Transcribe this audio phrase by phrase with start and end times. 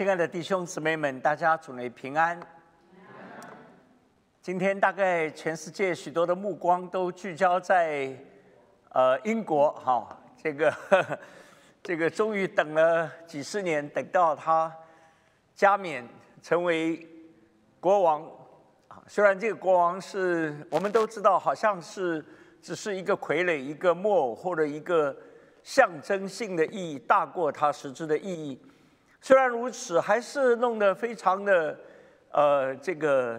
[0.00, 2.40] 亲爱的弟兄姊妹们，大家主内平安。
[4.40, 8.16] 今天大概全世界许多的目光都聚焦在
[8.94, 10.74] 呃英国，哈，这个
[11.84, 14.74] 这个终于等了几十年，等到他
[15.54, 16.08] 加冕
[16.40, 17.06] 成为
[17.78, 18.22] 国王
[18.88, 19.02] 啊。
[19.06, 22.24] 虽然这个国王是我们都知道，好像是
[22.62, 25.14] 只是一个傀儡、一个木偶或者一个
[25.62, 28.58] 象征性的意义，大过他实质的意义。
[29.22, 31.78] 虽然如此，还是弄得非常的，
[32.30, 33.38] 呃，这个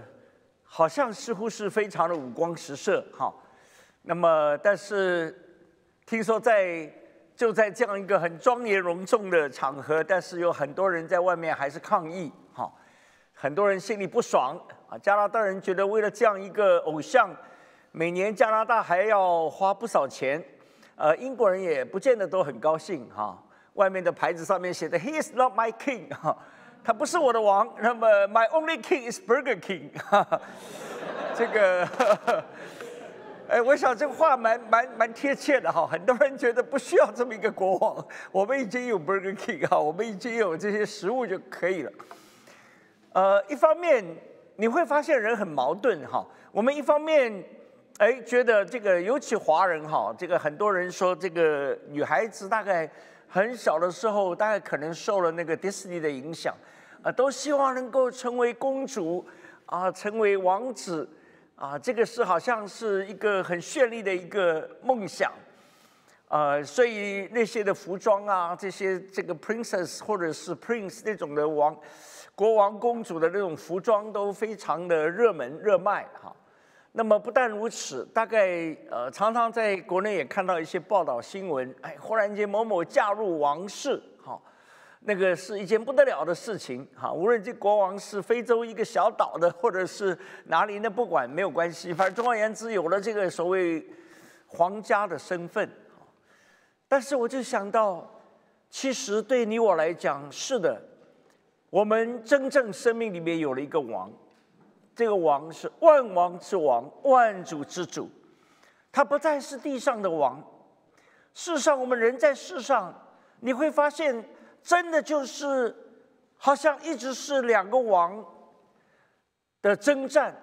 [0.63, 3.33] 好像似乎是非常的五光十色，哈。
[4.03, 5.35] 那么，但是
[6.05, 6.87] 听说在
[7.35, 12.71] 就在这样一个很庄严隆重的场合，但是有很多人在外面还是抗议，哈。
[13.33, 14.55] 很多人心里不爽
[14.87, 14.95] 啊。
[14.99, 17.35] 加拿大人觉得为了这样一个偶像，
[17.91, 20.43] 每年加拿大还要花不少钱，
[20.95, 23.43] 呃，英国人也不见得都很高兴，哈。
[23.73, 26.37] 外面的牌子上面写的 “He is not my king”，哈，
[26.83, 27.73] 他不是我的王。
[27.79, 30.41] 那么 “My only king is Burger King”，哈哈，
[31.33, 32.43] 这个，
[33.47, 35.87] 哎，我想这个话蛮蛮蛮贴切的哈。
[35.87, 41.91] 很多人觉得不需要这么一个国王，我们已经有 Burger King 哈，我们已经有这些食物就可以了。
[43.13, 44.03] 呃，一方面
[44.57, 46.25] 你会发现人很矛盾哈。
[46.51, 47.43] 我们一方面
[47.99, 52.89] 哎觉得这个尤其华人哈，这个很多人说这个女孩子大概。
[53.33, 56.53] 很小的时候，大概可能受了那个迪士尼的影响，
[57.01, 59.25] 啊，都希望能够成为公主，
[59.67, 61.07] 啊，成为王子，
[61.55, 65.31] 啊，这个是好像是一个很绚丽的一个梦想，
[66.27, 71.73] 呃，所以那些的服装啊，这些这个 princess 或者是 prince 那种的王，
[72.35, 76.35] 国王公主的那种服装都非常的热门热卖，哈。
[76.93, 84.37] 那么不但如此，大概呃常常在国内也看到一些报道新闻，哎，忽然间某某嫁入王室，哈，
[84.99, 93.87] 那个是一件不得了的事情，哈，无论这国王是非洲一个小岛的， 或者是哪里，那不管没有关系，反正总而言之有了这个所谓
[94.47, 95.69] 皇家的身份，
[96.89, 98.05] 但是我就想到，
[98.69, 100.81] 其实对你我来讲是的，
[101.69, 104.11] 我们真正生命里面有了一个王。
[105.01, 108.07] 这个王是万王之王，万主之主，
[108.91, 110.39] 他不再是地上的王。
[111.33, 112.93] 世上我们人在世上，
[113.39, 114.23] 你会发现，
[114.61, 115.75] 真的就是
[116.37, 118.23] 好像一直是两个王
[119.63, 120.39] 的征战。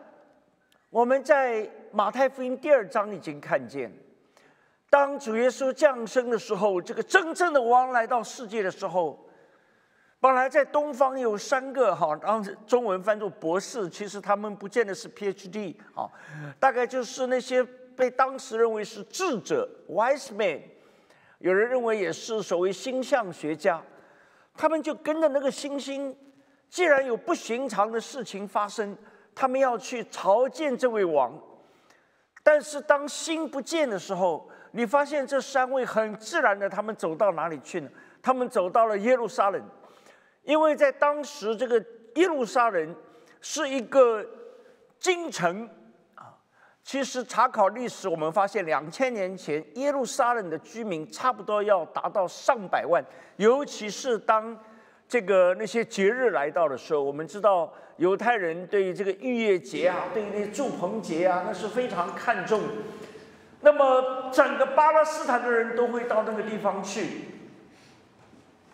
[0.91, 3.97] 我们在马太福音第二章已经看见，
[4.91, 9.25] 当主耶稣降生的时候，这个真正的王来到世界的时候。
[10.21, 16.11] 本来在东方有三个哈，然后中文翻作博士，其实他们不见得是 PhD 啊，
[16.59, 17.63] 大概就是那些
[17.97, 20.61] 被当时认为是智者 （wise man，
[21.39, 23.81] 有人认为也是所谓星象学家，
[24.57, 26.17] 他们就跟着那个星星，
[26.69, 28.97] 既然有不寻常的事情发生，
[29.37, 31.33] 他们要去朝见这位王。
[32.43, 37.89] 但是当星不见的时候，你发现这三位很自然的，他们走到哪里去呢？
[38.21, 39.63] 他们走到了耶路撒冷。
[40.49, 41.79] 因为在当时，这个
[42.15, 42.97] 耶路撒冷
[43.43, 44.25] 是一个
[44.99, 45.69] 京城
[46.15, 46.33] 啊。
[46.83, 53.05] 其实查考历史，我们发现两千年前耶路撒冷的居民差不多要达到上百万。
[53.37, 54.59] 尤其是当
[55.07, 62.63] 这个那些节日来到的时候，我们知道犹太人对于这个逾越节啊，对于那祝棚节啊，那是非常看重。
[63.61, 67.37] 那么整个巴勒斯坦的人都会到那个地方去。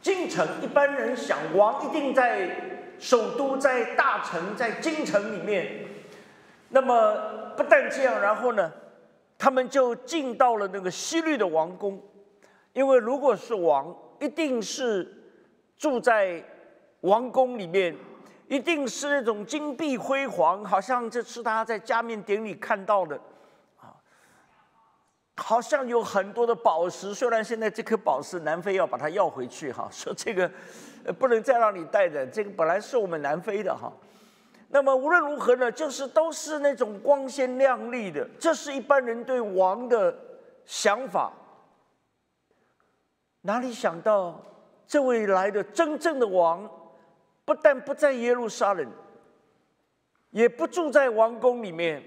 [0.04, 2.50] 京城一般人想王一定在
[2.98, 5.86] 首都，在大城，在京城里面。
[6.68, 7.14] 那么
[7.56, 8.70] 不但这样，然后呢，
[9.38, 11.98] 他们就进到了那个西律的王宫，
[12.74, 15.10] 因为如果是王，一定是
[15.78, 16.44] 住在
[17.00, 17.96] 王宫里面，
[18.48, 23.18] 一定是那种金碧辉煌，好像这是他在加冕典礼看到的。
[25.36, 30.48] 好像有很多的宝石，虽然现在这颗宝石南非要把它要回去哈， 说这个
[31.18, 33.92] 不能再让你带着，这个本来是我们南非的哈。
[34.68, 40.16] 那么无论如何呢，就是都是那种光鲜亮丽的，这是一般人对王的
[40.64, 41.32] 想法。
[43.40, 44.40] 哪里想到
[44.86, 46.70] 这位来的真正的王，
[47.44, 48.88] 不但不在耶路撒冷，
[50.30, 52.00] 也不住在王宫里面，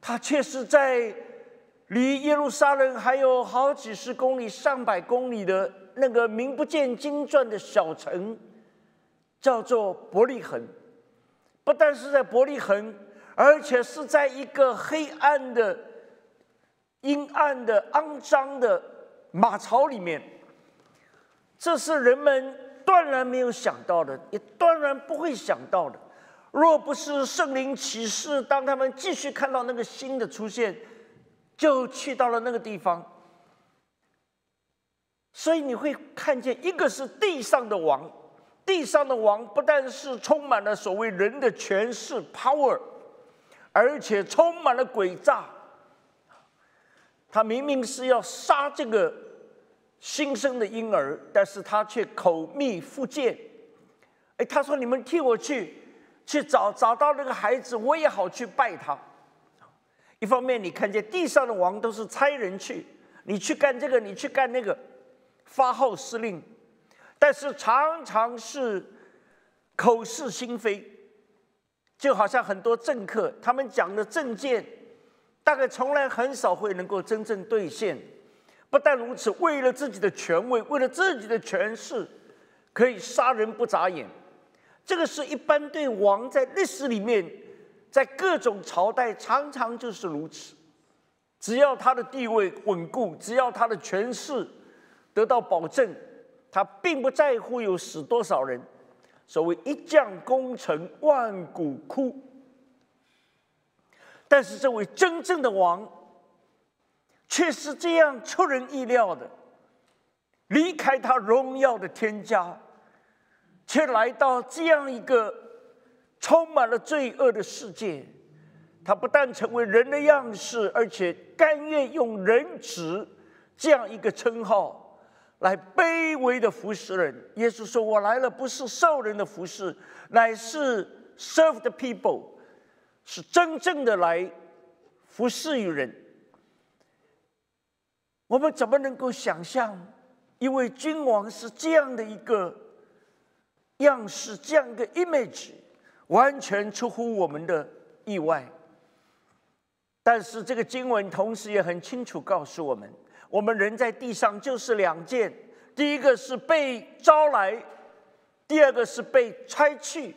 [0.00, 1.14] 他却是在。
[1.90, 8.38] 离耶路撒冷还有好几十公里、上百公里的那个名不见经传的小城，
[9.40, 10.64] 叫做伯利恒。
[11.64, 12.94] 不但是在伯利恒，
[13.34, 15.76] 而且是在一个黑暗的、
[17.00, 18.80] 阴暗的、肮脏的
[19.32, 20.22] 马槽里面。
[21.58, 25.98] 这是人们断然没有想到的，也断然不会想到的。
[26.52, 30.76] 若不是圣灵启示，当他们继续看到那个新的出现，
[31.60, 33.04] 就去到了那个地方。
[35.30, 38.10] 所以你会看见，一个是地上的王，
[38.64, 42.80] 地上的王不但是充满了所谓人的权势 （power），
[43.72, 45.44] 而且充满了诡诈。
[47.30, 49.12] 他明明是要杀这个
[49.98, 53.38] 新生的婴儿，但是他却口蜜腹剑。
[54.38, 55.76] 哎，他说：“你们替我去。”
[56.26, 58.96] 去找找到那个孩子，我也好去拜他。
[60.20, 62.86] 一方面，你看见地上的王都是差人去，
[63.24, 64.78] 你去干这个，你去干那个，
[65.44, 66.38] 发号施令；
[67.18, 68.84] 但是常常是
[69.74, 70.86] 口是心非，
[71.98, 74.64] 就好像很多政客他们讲的政见，
[75.42, 77.98] 大概从来很少会能够真正兑现。
[78.68, 82.06] 不但如此，为了自己的权位，为了自己的权势，
[82.74, 84.06] 可以杀人不眨眼。
[84.84, 87.24] 这个是一般对王在历史里面，
[87.90, 90.54] 在各种朝代常常就是如此。
[91.38, 94.46] 只要他的地位稳固，只要他的权势
[95.12, 95.94] 得到保证，
[96.50, 98.60] 他并不在乎有死多少人。
[99.26, 102.16] 所谓一将功成万骨枯。
[104.28, 105.88] 但是这位真正的王，
[107.28, 109.28] 却是这样出人意料的，
[110.48, 112.60] 离开他荣耀的天家。
[113.66, 115.32] 却来到这样一个
[116.20, 118.06] 充满了罪恶的世界，
[118.84, 123.08] 他不但成为人的样式，而且甘愿用人子
[123.56, 125.00] 这样一个称号
[125.38, 127.30] 来卑微的服侍人。
[127.36, 129.74] 耶稣说：“我来了，不是受人的服侍，
[130.10, 130.86] 乃是
[131.16, 132.24] serve the people，
[133.04, 134.30] 是真正的来
[135.08, 135.92] 服侍于人。”
[138.28, 139.76] 我们怎么能够想象
[140.38, 142.54] 一位君王是这样的一个？
[143.78, 145.52] 样式这样一个 image，
[146.10, 147.68] 完全出乎我们的
[148.04, 148.46] 意外。
[150.02, 152.92] 但是这个经文同时也很清楚告诉我们：
[153.28, 155.32] 我们人在地上就是两件，
[155.74, 157.62] 第一个是被招来，
[158.48, 160.14] 第二个是被拆去。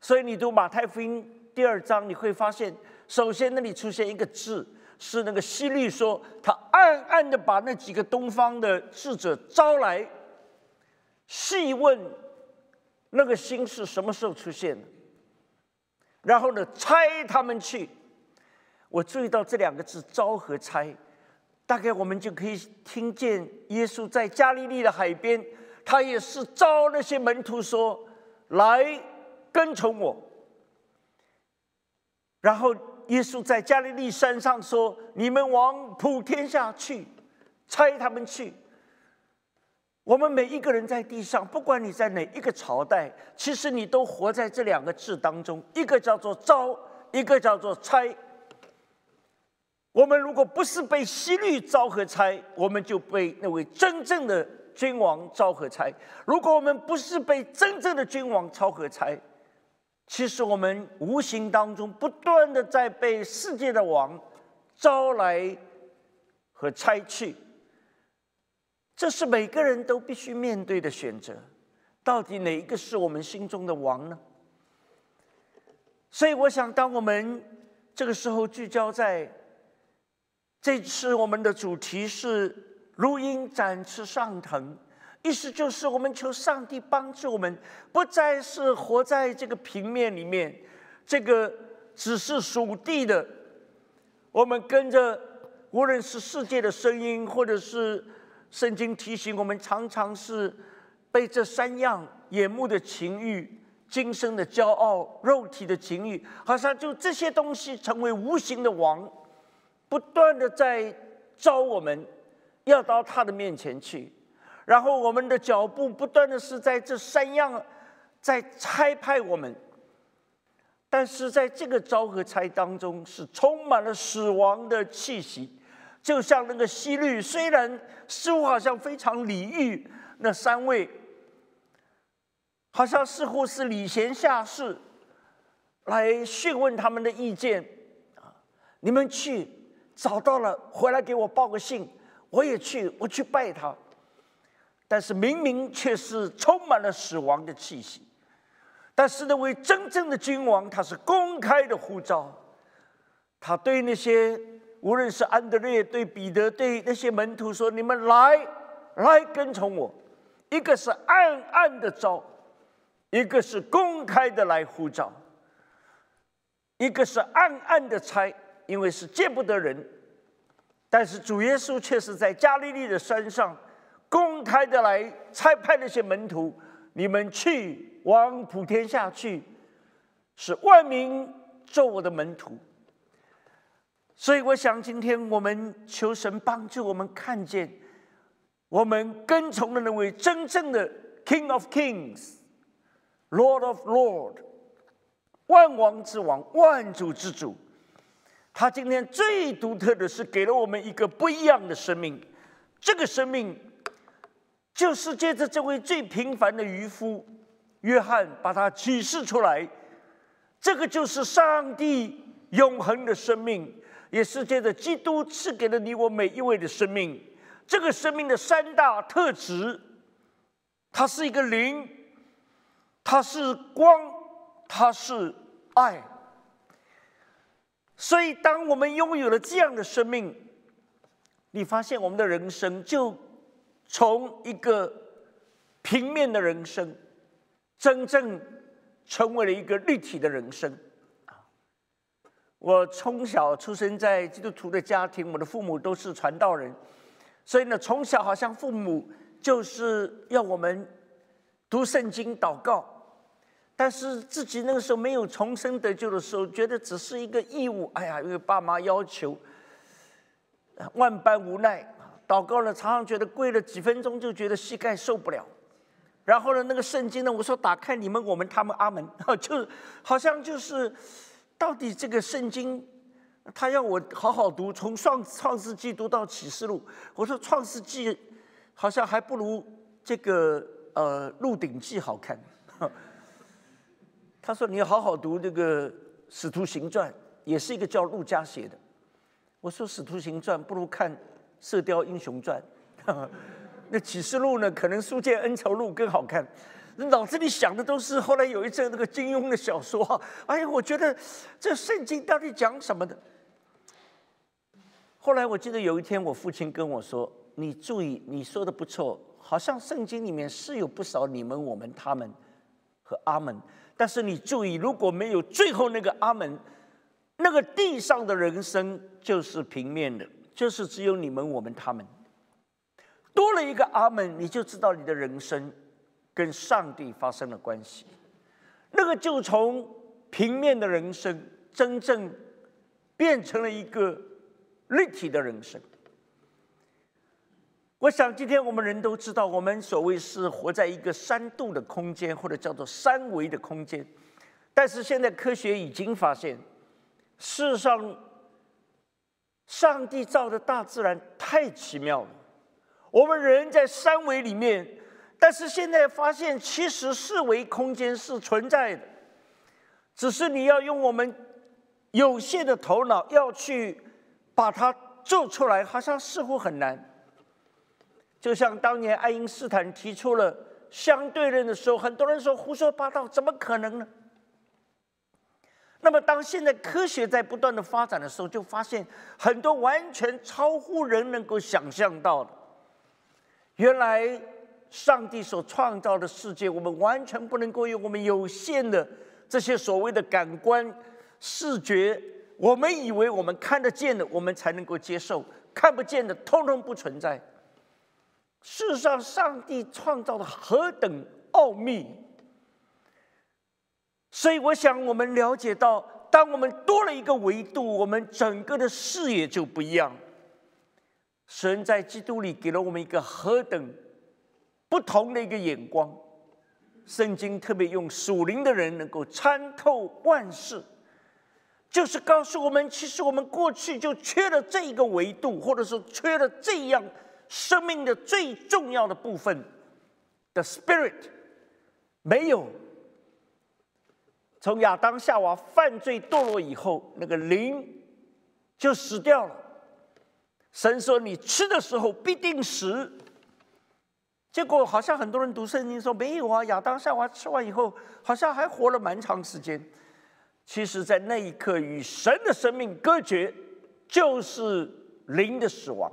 [0.00, 2.74] 所以你读马太福音第二章，你会发现，
[3.06, 4.66] 首先那里出现一个字，
[4.98, 10.08] 是那个希律说，他暗暗的把那几个东方的智者招来，
[11.26, 12.00] 细问。
[13.12, 14.86] 那个心是什么时候出现的？
[16.22, 17.88] 然后呢，猜他们去。
[18.88, 20.94] 我注意到这两个字“招”和“猜”，
[21.64, 25.44] 大概我们就可以听见耶稣在加利利的海边，
[25.84, 28.06] 他也是招那些门徒说
[28.48, 29.00] ：“来
[29.52, 30.16] 跟从我。”
[32.42, 32.74] 然后
[33.06, 37.06] 耶稣在加利利山上说：“你们往普天下去，
[37.66, 38.52] 猜他们去。”
[40.10, 46.76] 我们每一个人在地上，不管你在哪一个朝代，其实你都活在这两个字当中，一个叫做招，
[47.12, 48.12] 一个叫做拆。
[49.92, 55.92] 我们如果不是被西律招和拆，我们就被那位真正的君王招和拆；
[56.24, 59.16] 如果我们不是被真正的君王招和拆，
[60.08, 64.20] 其实我们无形当中不断的在被世界的王
[64.76, 65.56] 招来
[66.52, 67.36] 和拆去。
[69.00, 71.34] 这是每个人都必须面对的选择，
[72.04, 74.18] 到底哪一个是我们心中的王呢？
[76.10, 77.42] 所以，我想，当我们
[77.94, 79.32] 这个时候聚焦在
[80.60, 82.54] 这次我们的主题是
[82.94, 84.76] “如鹰展翅上腾”，
[85.24, 87.56] 意思就是我们求上帝帮助我们，
[87.92, 90.54] 不再是活在这个平面里面，
[91.06, 91.50] 这个
[91.96, 93.26] 只是属地的，
[94.30, 95.18] 我们跟着
[95.70, 98.04] 无论是世界的声音，或者是。
[98.50, 100.54] 圣经提醒我们，常常是
[101.12, 109.10] 被这三样眼目的情欲、今生的骄傲、肉体的情欲，好像就这些东西成为无形的王，
[109.88, 110.94] 不断的在
[111.36, 112.06] 招我们，
[112.64, 114.12] 要到他的面前去。
[114.64, 117.60] 然后我们的脚步不断的是在这三样
[118.20, 119.54] 在拆派我们，
[120.88, 125.56] 但是在这个招和拆当中，是充满了死亡的气息。
[126.02, 127.78] 就像那个西律，虽然
[128.08, 129.86] 似乎好像非常礼遇
[130.18, 130.88] 那三位，
[132.70, 134.74] 好像似乎是礼贤下士，
[135.84, 137.62] 来询问他们的意见
[138.14, 138.32] 啊。
[138.80, 139.46] 你们去
[139.94, 141.86] 找到了，回来给我报个信，
[142.30, 143.76] 我也去，我去拜他。
[144.88, 148.08] 但是明明却是充满了死亡的气息。
[148.94, 152.34] 但是那位真正的君王，他是公开的呼召，
[153.38, 154.40] 他对那些。
[154.80, 158.46] 无论是安德烈对彼得对那些门徒说：“你们来，
[158.94, 159.94] 来跟从我，
[160.48, 162.22] 一个是暗暗的招，
[163.10, 165.12] 一个是公开的来呼召。
[166.78, 168.32] 一个是暗暗的猜，
[168.64, 169.76] 因为是见不得人；
[170.88, 173.54] 但是主耶稣却是在加利利的山上
[174.08, 176.58] 公开的来差派那些门徒：
[176.94, 179.42] 你们去往普天下去，
[180.36, 181.30] 使万民
[181.66, 182.56] 做我的门徒。
[184.20, 187.72] 所以，我想今天我们求神帮助我们看见，
[188.68, 190.86] 我们跟从的那位真正的
[191.24, 192.34] King of Kings、
[193.30, 194.34] Lord of Lord。
[195.46, 197.56] 万王之王，万主之主，
[198.52, 202.20] 他今天最独特的是给了我们一个不一样的生命。
[202.78, 203.58] 这个生命
[204.74, 207.26] 就是借着这位最平凡的渔夫
[207.80, 209.66] 约翰把他启示出来。
[210.60, 213.79] 这个就是上帝永恒的生命，
[214.10, 217.20] 也是借着基督赐给了你我每一位的生命。
[217.66, 219.80] 这个生命的三大特质，
[220.92, 221.88] 它是一个灵，
[223.02, 224.20] 它是光。
[224.72, 225.34] 它是
[225.74, 226.00] 爱，
[227.96, 230.32] 所以当我们拥有了这样的生命，
[231.50, 233.18] 你发现我们的人生就
[233.88, 234.92] 从一个
[235.82, 236.96] 平面的人生，
[237.76, 238.40] 真正
[239.04, 240.72] 成为了一个立体的人生。
[242.60, 246.72] 我从小出生在基督徒的家庭，我的父母都是传道人，
[247.44, 250.86] 所以呢，从小好像父母就是要我们
[251.68, 252.84] 读圣经、祷告。
[253.74, 257.90] 但是自己那个时候没有重生得救的时候，觉得只是一个义务。
[257.94, 259.34] 哎呀，因为爸妈要求，
[260.92, 261.90] 万般无奈。
[262.28, 265.42] 祷告呢，常常觉得跪了几分钟就觉得膝盖受不了。
[266.26, 269.08] 然后呢，那个圣经呢，我说打开你们、我们、他们、阿门，
[269.40, 269.66] 就
[270.02, 270.94] 好像就是，
[271.60, 272.82] 到底这个圣经，
[273.52, 276.80] 他要我好好读，从创创世纪读到启示录。
[277.14, 278.18] 我说创世纪
[278.72, 279.62] 好像还不如
[280.02, 282.40] 这个呃鹿鼎记好看。
[284.40, 285.90] 他说：“你好好读这个
[286.30, 287.10] 《使徒行传》，
[287.44, 288.78] 也是一个叫陆家写的。”
[289.60, 291.12] 我说：“《使徒行传》不如看
[291.60, 292.58] 《射雕英雄传》，
[293.90, 294.70] 那《启示录》呢？
[294.70, 296.42] 可能《书剑恩仇录》更好看。”
[296.96, 300.20] 脑子里想的都是后来有一阵那个金庸的小说。
[300.46, 301.16] 哎呀，我觉得
[301.58, 303.18] 这圣经到底讲什么的？
[305.18, 312.32] 后来我记得有一天，我父亲跟我说：“你注意，你说的不错，好像圣经里面是有不少你们、我们、他们
[313.02, 313.60] 和阿门。”
[313.96, 316.58] 但是你注意，如果没有最后那个阿门，
[317.36, 322.06] 那个地上的人生就是平面的，就是只有你们、我们、他们。
[323.34, 325.70] 多了一个阿门，你就知道你的人生
[326.40, 328.06] 跟上帝发生了关系。
[328.92, 329.86] 那个就从
[330.30, 331.38] 平面的人生，
[331.70, 332.34] 真正
[333.14, 334.18] 变成了一个
[334.88, 335.78] 立体的人生。
[337.98, 344.02] 我想，今天我们人都知道，我们所谓是活在一个三度的空间，或者叫做三维的空间。
[344.72, 346.56] 但是现在科学已经发现，
[347.36, 348.16] 世上
[349.66, 352.28] 上帝造的大自然太奇妙了。
[353.10, 354.88] 我们人在三维里面，
[355.40, 359.02] 但是现在发现，其实四维空间是存在的，
[360.14, 361.34] 只是你要用我们
[362.10, 364.00] 有限的头脑要去
[364.54, 364.94] 把它
[365.24, 367.10] 做出来，好像似乎很难。
[368.38, 370.54] 就像当年爱因斯坦提出了
[370.90, 374.06] 相对论的时候，很多人说胡说八道，怎么可能呢？
[376.02, 379.06] 那么当现在科学在不断的发展的时候，就发现
[379.38, 382.50] 很多完全超乎人能够想象到的。
[383.76, 384.40] 原来
[384.90, 389.08] 上帝所创造的世界，我们完全不能够用我们有限的
[389.48, 390.94] 这些所谓的感官
[391.38, 392.20] 视觉，
[392.56, 395.42] 我们以为我们看得见的，我们才能够接受；
[395.72, 397.40] 看不见的，通通不存在。
[398.62, 402.06] 事实上，上帝创造的何等奥秘！
[404.30, 410.14] 所以，我想我们了解到，当我们多了一个维度，我们整个的视野就不一样。
[411.46, 413.92] 神在基督里给了我们一个何等
[414.90, 416.14] 不同的一个眼光。
[417.06, 420.84] 圣经特别用属灵的人能够参透万事，
[421.90, 427.02] 就是告诉我们，其实我们过去就缺了这一个维度，或者说缺了这样。
[427.48, 429.64] 生命的最重要的部分
[430.54, 431.28] 的 spirit
[432.22, 432.68] 没有。
[434.60, 438.02] 从亚当夏娃犯罪堕落以后，那个灵
[438.78, 439.56] 就死掉了。
[440.70, 443.10] 神说：“你吃的时候必定死。”
[444.52, 449.80] 结果好像很多人读圣经说没有啊，亚当夏娃吃完以后，好像还活了蛮长时间。
[450.66, 453.52] 其实，在那一刻与神的生命隔绝，
[454.08, 454.88] 就是
[455.26, 456.10] 灵的死亡。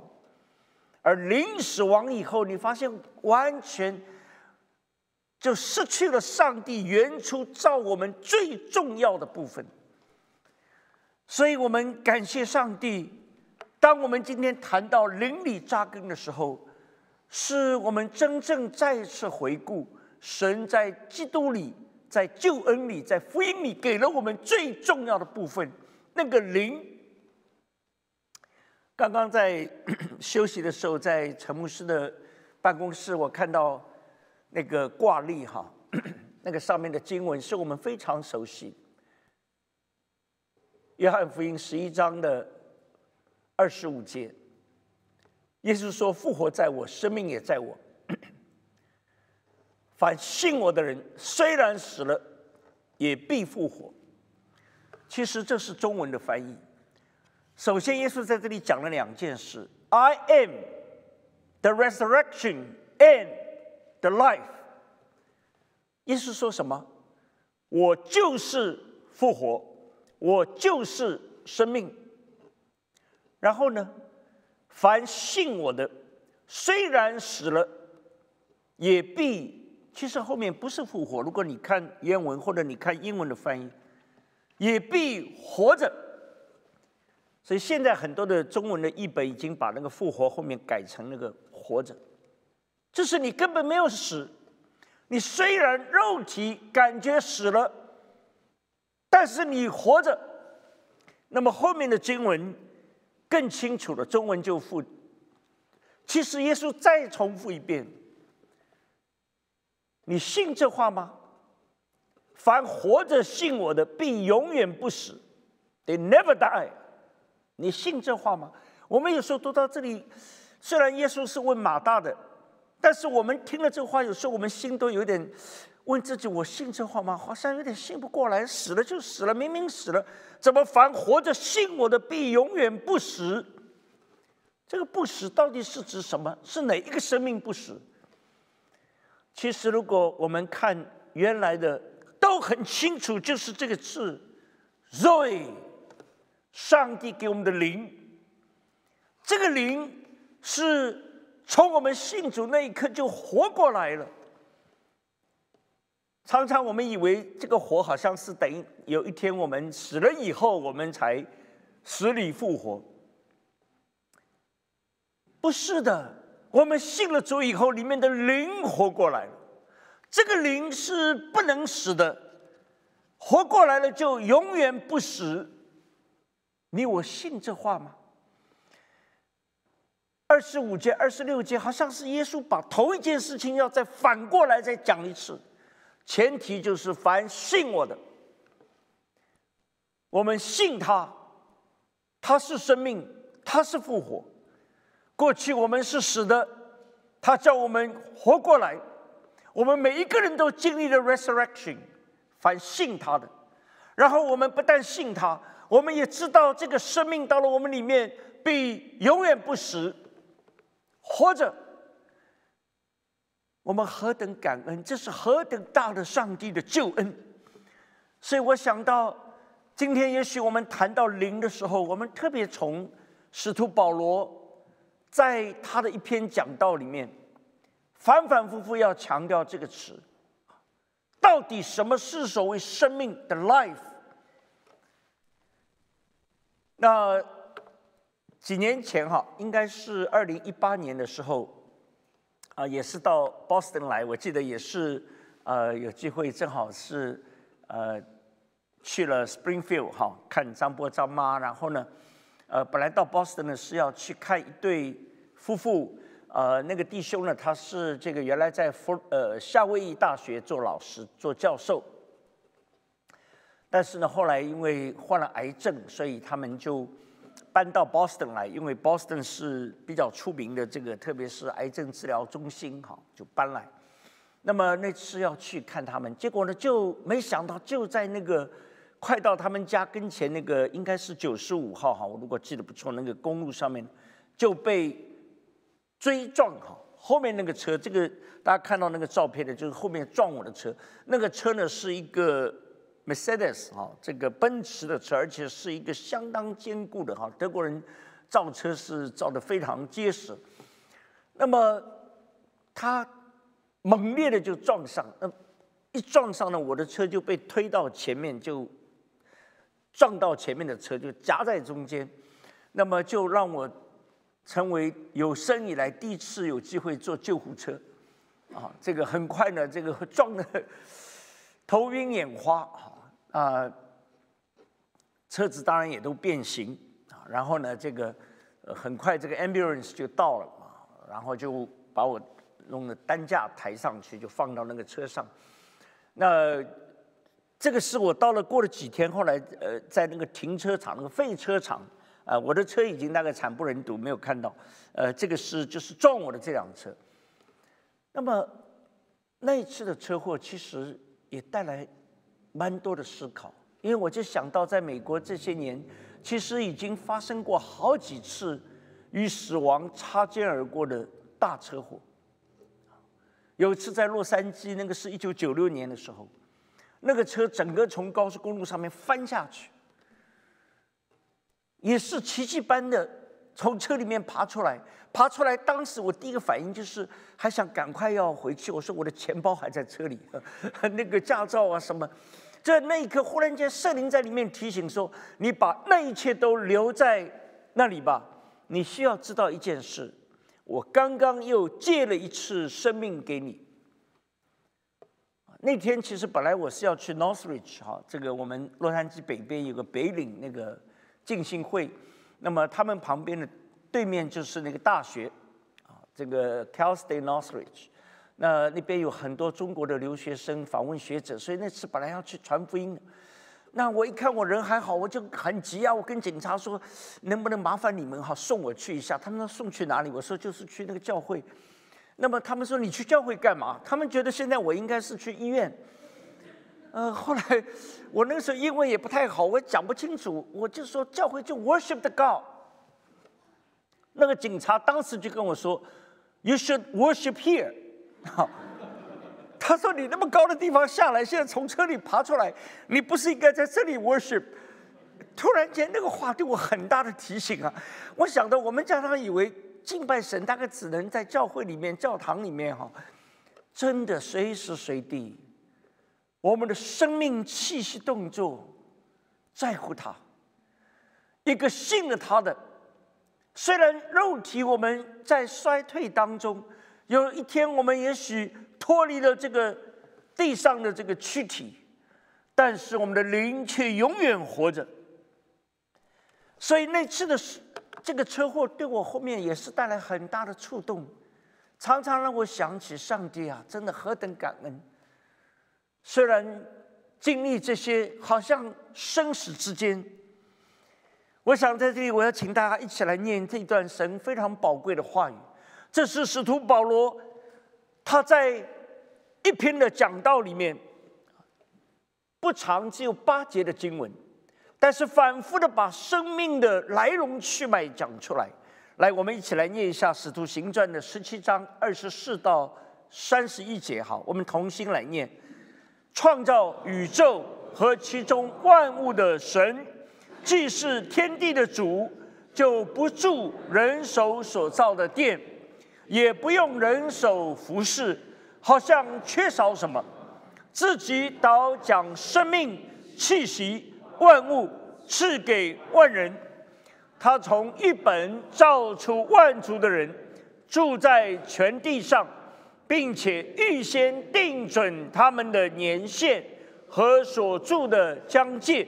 [1.02, 2.90] 而灵死亡以后，你发现
[3.22, 4.00] 完全
[5.40, 9.64] 就失去了上帝原初造我们最重要的部分。
[11.26, 13.12] 所以我们感谢上帝。
[13.80, 16.67] 当我们今天谈到灵里扎根的时候，
[17.28, 19.86] 是我们真正再次回顾
[20.20, 21.74] 神在基督里、
[22.08, 25.70] 在救恩里、在福音里给了我们最重要的部分——
[26.14, 26.84] 那个灵。
[28.96, 29.68] 刚刚在
[30.20, 32.12] 休息的时候，在陈牧师的
[32.60, 33.86] 办公室，我看到
[34.50, 35.72] 那个挂历哈，
[36.42, 38.70] 那个上面的经文是我们非常熟悉，
[40.96, 42.54] 《约翰福音》十一章的。
[43.60, 44.32] 二十五节，
[45.62, 47.76] 耶稣说：“复活在我，生命也在我。
[49.96, 52.20] 凡信我的人，虽然死了，
[52.96, 53.92] 也必复活。”
[55.08, 56.56] 其实这是中文的翻译。
[57.56, 60.50] 首先，耶稣在这里讲了两件事：“I am
[61.60, 62.66] the resurrection
[62.98, 63.28] and
[64.00, 64.42] the life。”
[66.04, 66.86] 耶稣说什么？
[67.68, 68.78] 我就是
[69.12, 69.62] 复活，
[70.20, 71.92] 我就是生命。
[73.40, 73.90] 然后呢？
[74.80, 75.90] 凡信我的，
[76.46, 77.68] 虽然死了，
[78.76, 79.52] 也必……
[79.92, 81.20] 其实后面不是复活。
[81.20, 83.68] 如果你看原文或者你看英文的翻译，
[84.58, 85.92] 也必活着。
[87.42, 91.96] 所以现在很多的中文的译本已经把那个复活后面改成那个活着，
[92.92, 94.30] 就是你根本没有死。
[95.08, 97.68] 你虽然肉体感觉死了，
[99.10, 100.16] 但是你活着。
[101.30, 102.54] 那么后面的经文。
[103.28, 104.82] 更清楚的中文就复。
[106.06, 107.86] 其实耶稣再重复一遍
[110.06, 111.12] ：“你信这话吗？
[112.34, 115.20] 凡活着信我的，必永远不死。
[115.84, 116.70] They never die。
[117.56, 118.52] 你信这话吗？
[118.88, 120.04] 我们有时候读到这里，
[120.60, 122.16] 虽然耶稣是问马大的，
[122.80, 125.30] 但是我们听了这话，有时候我们心都有点。
[125.88, 127.16] 问自己：我信这话吗？
[127.16, 128.44] 好像有点信不过来。
[128.46, 130.04] 死了就死了，明明死了，
[130.38, 133.44] 怎么凡活着信我的，必永远不死？
[134.66, 136.36] 这个不死到底是指什么？
[136.44, 137.80] 是哪一个生命不死？
[139.32, 140.76] 其实，如果我们看
[141.14, 141.80] 原来的，
[142.20, 144.20] 都很清楚，就是这个字
[144.92, 145.46] “Zoe”，
[146.52, 147.90] 上帝给我们的灵。
[149.22, 150.04] 这个灵
[150.42, 151.02] 是
[151.46, 154.06] 从我们信主那一刻就活过来了。
[156.28, 161.24] 常常我们以为这个活好像是等于有一天我们死了以后，我们才
[161.82, 162.82] 死里复活。
[165.40, 166.14] 不是的，
[166.50, 169.32] 我们信了主以后，里面的灵活过来了。
[170.10, 172.14] 这个灵是不能死的，
[173.16, 175.50] 活过来了就永远不死。
[176.68, 177.94] 你我信这话吗？
[180.26, 185.40] 二十五节、二十六节，好像是耶稣把头一件事情要再反过来再讲一次。
[186.08, 187.96] 前提就是凡信我的，
[190.08, 191.06] 我们信他，
[192.18, 193.06] 他是生命，
[193.44, 194.24] 他是复活。
[195.14, 196.48] 过去我们是死的，
[197.20, 198.74] 他叫我们活过来。
[199.52, 201.76] 我们每一个人都经历了 resurrection，
[202.40, 203.28] 凡信他的。
[203.94, 208.10] 然后我们不但信他，我们也知道这个生命到了我们里面
[208.42, 209.94] 必永远不死，
[211.02, 211.54] 活着。
[213.62, 214.82] 我们何等感恩！
[214.82, 217.14] 这是何等大的上帝的救恩！
[218.18, 219.14] 所以我想到，
[219.76, 222.90] 今天也许我们谈到灵的时候，我们特别从
[223.30, 224.64] 使徒保罗
[225.10, 227.12] 在他的一篇讲道里面，
[227.94, 230.02] 反反复复要强调这个词：
[231.20, 233.76] 到底什么是所谓生命的 life？
[236.76, 237.22] 那
[238.40, 241.54] 几年前哈，应该是二零一八年的时候。
[242.58, 245.00] 啊，也是到 Boston 来，我记得也是，
[245.44, 247.22] 呃，有机会正好是，
[247.68, 248.02] 呃，
[248.82, 251.86] 去了 Springfield 哈，看张波张妈，然后呢，
[252.48, 254.98] 呃，本来到 Boston 呢是要去看一对
[255.36, 255.96] 夫妇，
[256.30, 261.80] 呃，那个弟兄呢他是这个原来在福呃夏威夷大学做老师做教授，
[263.70, 266.84] 但是呢后来因为患了癌症，所以他们就。
[267.58, 273.68] 搬到 Boston 来，因为 Boston 是比较出名的这个，特别是癌症治疗中心，哈，就搬来。
[274.42, 278.48] 那么那次要去看他们，结果呢，就没想到就在那个
[279.00, 283.84] 快到他们家跟前那个，应该是九十五号，哈，我如果记得不错，那个公路上面
[284.36, 284.96] 就被
[285.98, 288.08] 追撞，哈，后面那个车，这个
[288.44, 290.72] 大家看到那个照片的，就是后面撞我的车，
[291.06, 292.54] 那个车呢是一个。
[293.08, 297.32] Mercedes 哈，这个奔驰的车，而且是一个相当坚固的哈。
[297.38, 297.82] 德国人
[298.28, 300.36] 造车是造的非常结实。
[301.32, 301.82] 那么
[302.74, 303.08] 他
[303.80, 305.32] 猛烈的就撞上，那
[305.92, 308.68] 一撞上呢，我的车就被推到前面，就
[309.90, 312.06] 撞到前面的车，就夹在中间，
[312.72, 313.70] 那么就让我
[314.44, 317.80] 成为有生以来第一次有机会坐救护车，
[318.52, 320.44] 啊，这个很快呢，这个 撞的
[321.66, 322.92] 头晕眼花，啊
[323.30, 323.72] 啊，
[325.28, 326.78] 车子当然也都变形
[327.10, 328.14] 啊，然后呢，这个
[328.74, 332.20] 很快这个 ambulance 就到了啊，然后就把我。
[332.70, 335.26] 弄的担架抬上去，就放到那个车上。
[336.12, 336.62] 那
[337.58, 341.80] 这个是我到了过了几天，后来呃，在那个停车场那个废车场
[342.26, 344.54] 啊，我的车已经大概惨不忍睹，没有看到。
[344.92, 346.94] 呃，这个是就是撞我的这辆车。
[348.12, 348.46] 那么
[349.38, 351.88] 那一次的车祸其实也带来
[352.58, 355.80] 蛮多的思考，因为我就想到在美国这些年，
[356.24, 358.60] 其实已经发生过好几次
[359.12, 361.06] 与死亡擦肩而过的
[361.38, 362.00] 大车祸。
[363.54, 366.26] 有一次在洛杉矶，那个是一九九六年的时候，
[366.98, 369.70] 那个车整个从高速公路上面翻下去，
[371.78, 373.08] 也是奇迹般的
[373.54, 374.80] 从车里面爬出来。
[375.10, 378.70] 爬出来，当时我第一个反应就是还想赶快要回去。
[378.70, 380.18] 我说我的钱包还在车里，
[380.92, 382.08] 那个驾照啊什么。
[382.62, 387.30] 在那一刻，忽然间圣灵在里面提醒说：“你把那一切都留在
[387.74, 388.24] 那里吧。
[388.66, 390.12] 你需要知道一件事。”
[390.64, 393.66] 我刚刚又借了一次生命给你。
[395.60, 400.78] 那天其实本来我是要去 Northridge 哈，这个我们洛杉矶北边有个北岭那个
[401.24, 401.90] 浸信会，
[402.40, 403.48] 那么他们旁边的
[403.90, 405.32] 对面就是那个大学，
[405.84, 407.88] 啊，这个 Cal State Northridge，
[408.40, 412.96] 那那边有很多中国的留学生访问学者，所以那次本来要去传福音。
[413.72, 415.92] 那我一看我人还好，我就很急啊！
[415.92, 416.80] 我跟警察说，
[417.22, 419.18] 能不能麻烦你们哈送我去一下？
[419.18, 420.10] 他们说送去哪里？
[420.10, 421.42] 我说就是去那个教会。
[422.16, 423.80] 那么他们说你去教会干嘛？
[423.84, 425.76] 他们觉得现在我应该是去医院。
[426.92, 427.42] 呃，后来
[428.12, 432.44] 我那个时候英文也不太好，我讲不清楚，我就说教会就 worship the God。
[434.12, 435.82] 那个警察当时就跟我说
[436.42, 437.74] ，You should worship here。
[438.28, 438.48] 好。
[439.58, 442.52] 他说：“你那么高的地方下来，现在从车里爬出来，
[442.86, 444.44] 你不是应该在这里 worship？”
[445.34, 447.72] 突然间，那个话对我很大的提醒啊！
[448.16, 449.52] 我想到，我们常常以为
[449.84, 452.90] 敬拜神大概只能在教会里面、教堂里面哈，
[453.72, 455.38] 真的随时随地，
[456.40, 458.68] 我们的生命气息、动作
[459.52, 460.14] 在乎他。
[461.44, 462.56] 一个信了他的，
[463.54, 466.64] 虽然肉体我们在衰退当中，
[467.08, 468.56] 有一天我们也许。
[468.80, 469.76] 脱离了这个
[470.34, 471.76] 地上的这个躯体，
[472.54, 474.86] 但是我们的灵却永远活着。
[476.58, 477.36] 所以那次的
[478.02, 481.06] 这个车祸对我后面也是带来很大的触动，
[481.78, 484.80] 常常让我想起上帝啊，真的何等感恩！
[486.02, 486.64] 虽然
[487.20, 490.02] 经历这些，好像生死之间，
[491.42, 495.34] 我想在这里我要请大家一起来念这段神非常宝贵的话语。
[495.98, 497.20] 这是使徒保罗
[498.04, 498.64] 他在。
[499.44, 500.76] 一篇的讲道里面
[502.38, 504.12] 不长，只有八节的经文，
[504.78, 508.48] 但是反复的把生命的来龙去脉讲出来。
[508.96, 512.76] 来，我们一起来念一下《使徒行传》的十七章二十四到
[513.10, 514.02] 三十一节。
[514.02, 515.28] 好，我们同心来念：
[516.12, 517.42] 创造宇宙
[517.74, 519.86] 和其中万物的神，
[520.44, 522.10] 既是天地的主，
[522.52, 525.40] 就不住人手所造的殿，
[526.08, 528.18] 也不用人手服侍。
[528.60, 530.04] 好像缺少什么，
[530.72, 532.78] 自己倒将生命
[533.16, 534.68] 气息万物
[535.06, 536.34] 赐给万人。
[537.18, 540.12] 他从一本造出万族的人，
[540.68, 542.26] 住在全地上，
[542.86, 546.44] 并且预先定准他们的年限
[546.88, 548.86] 和所住的疆界，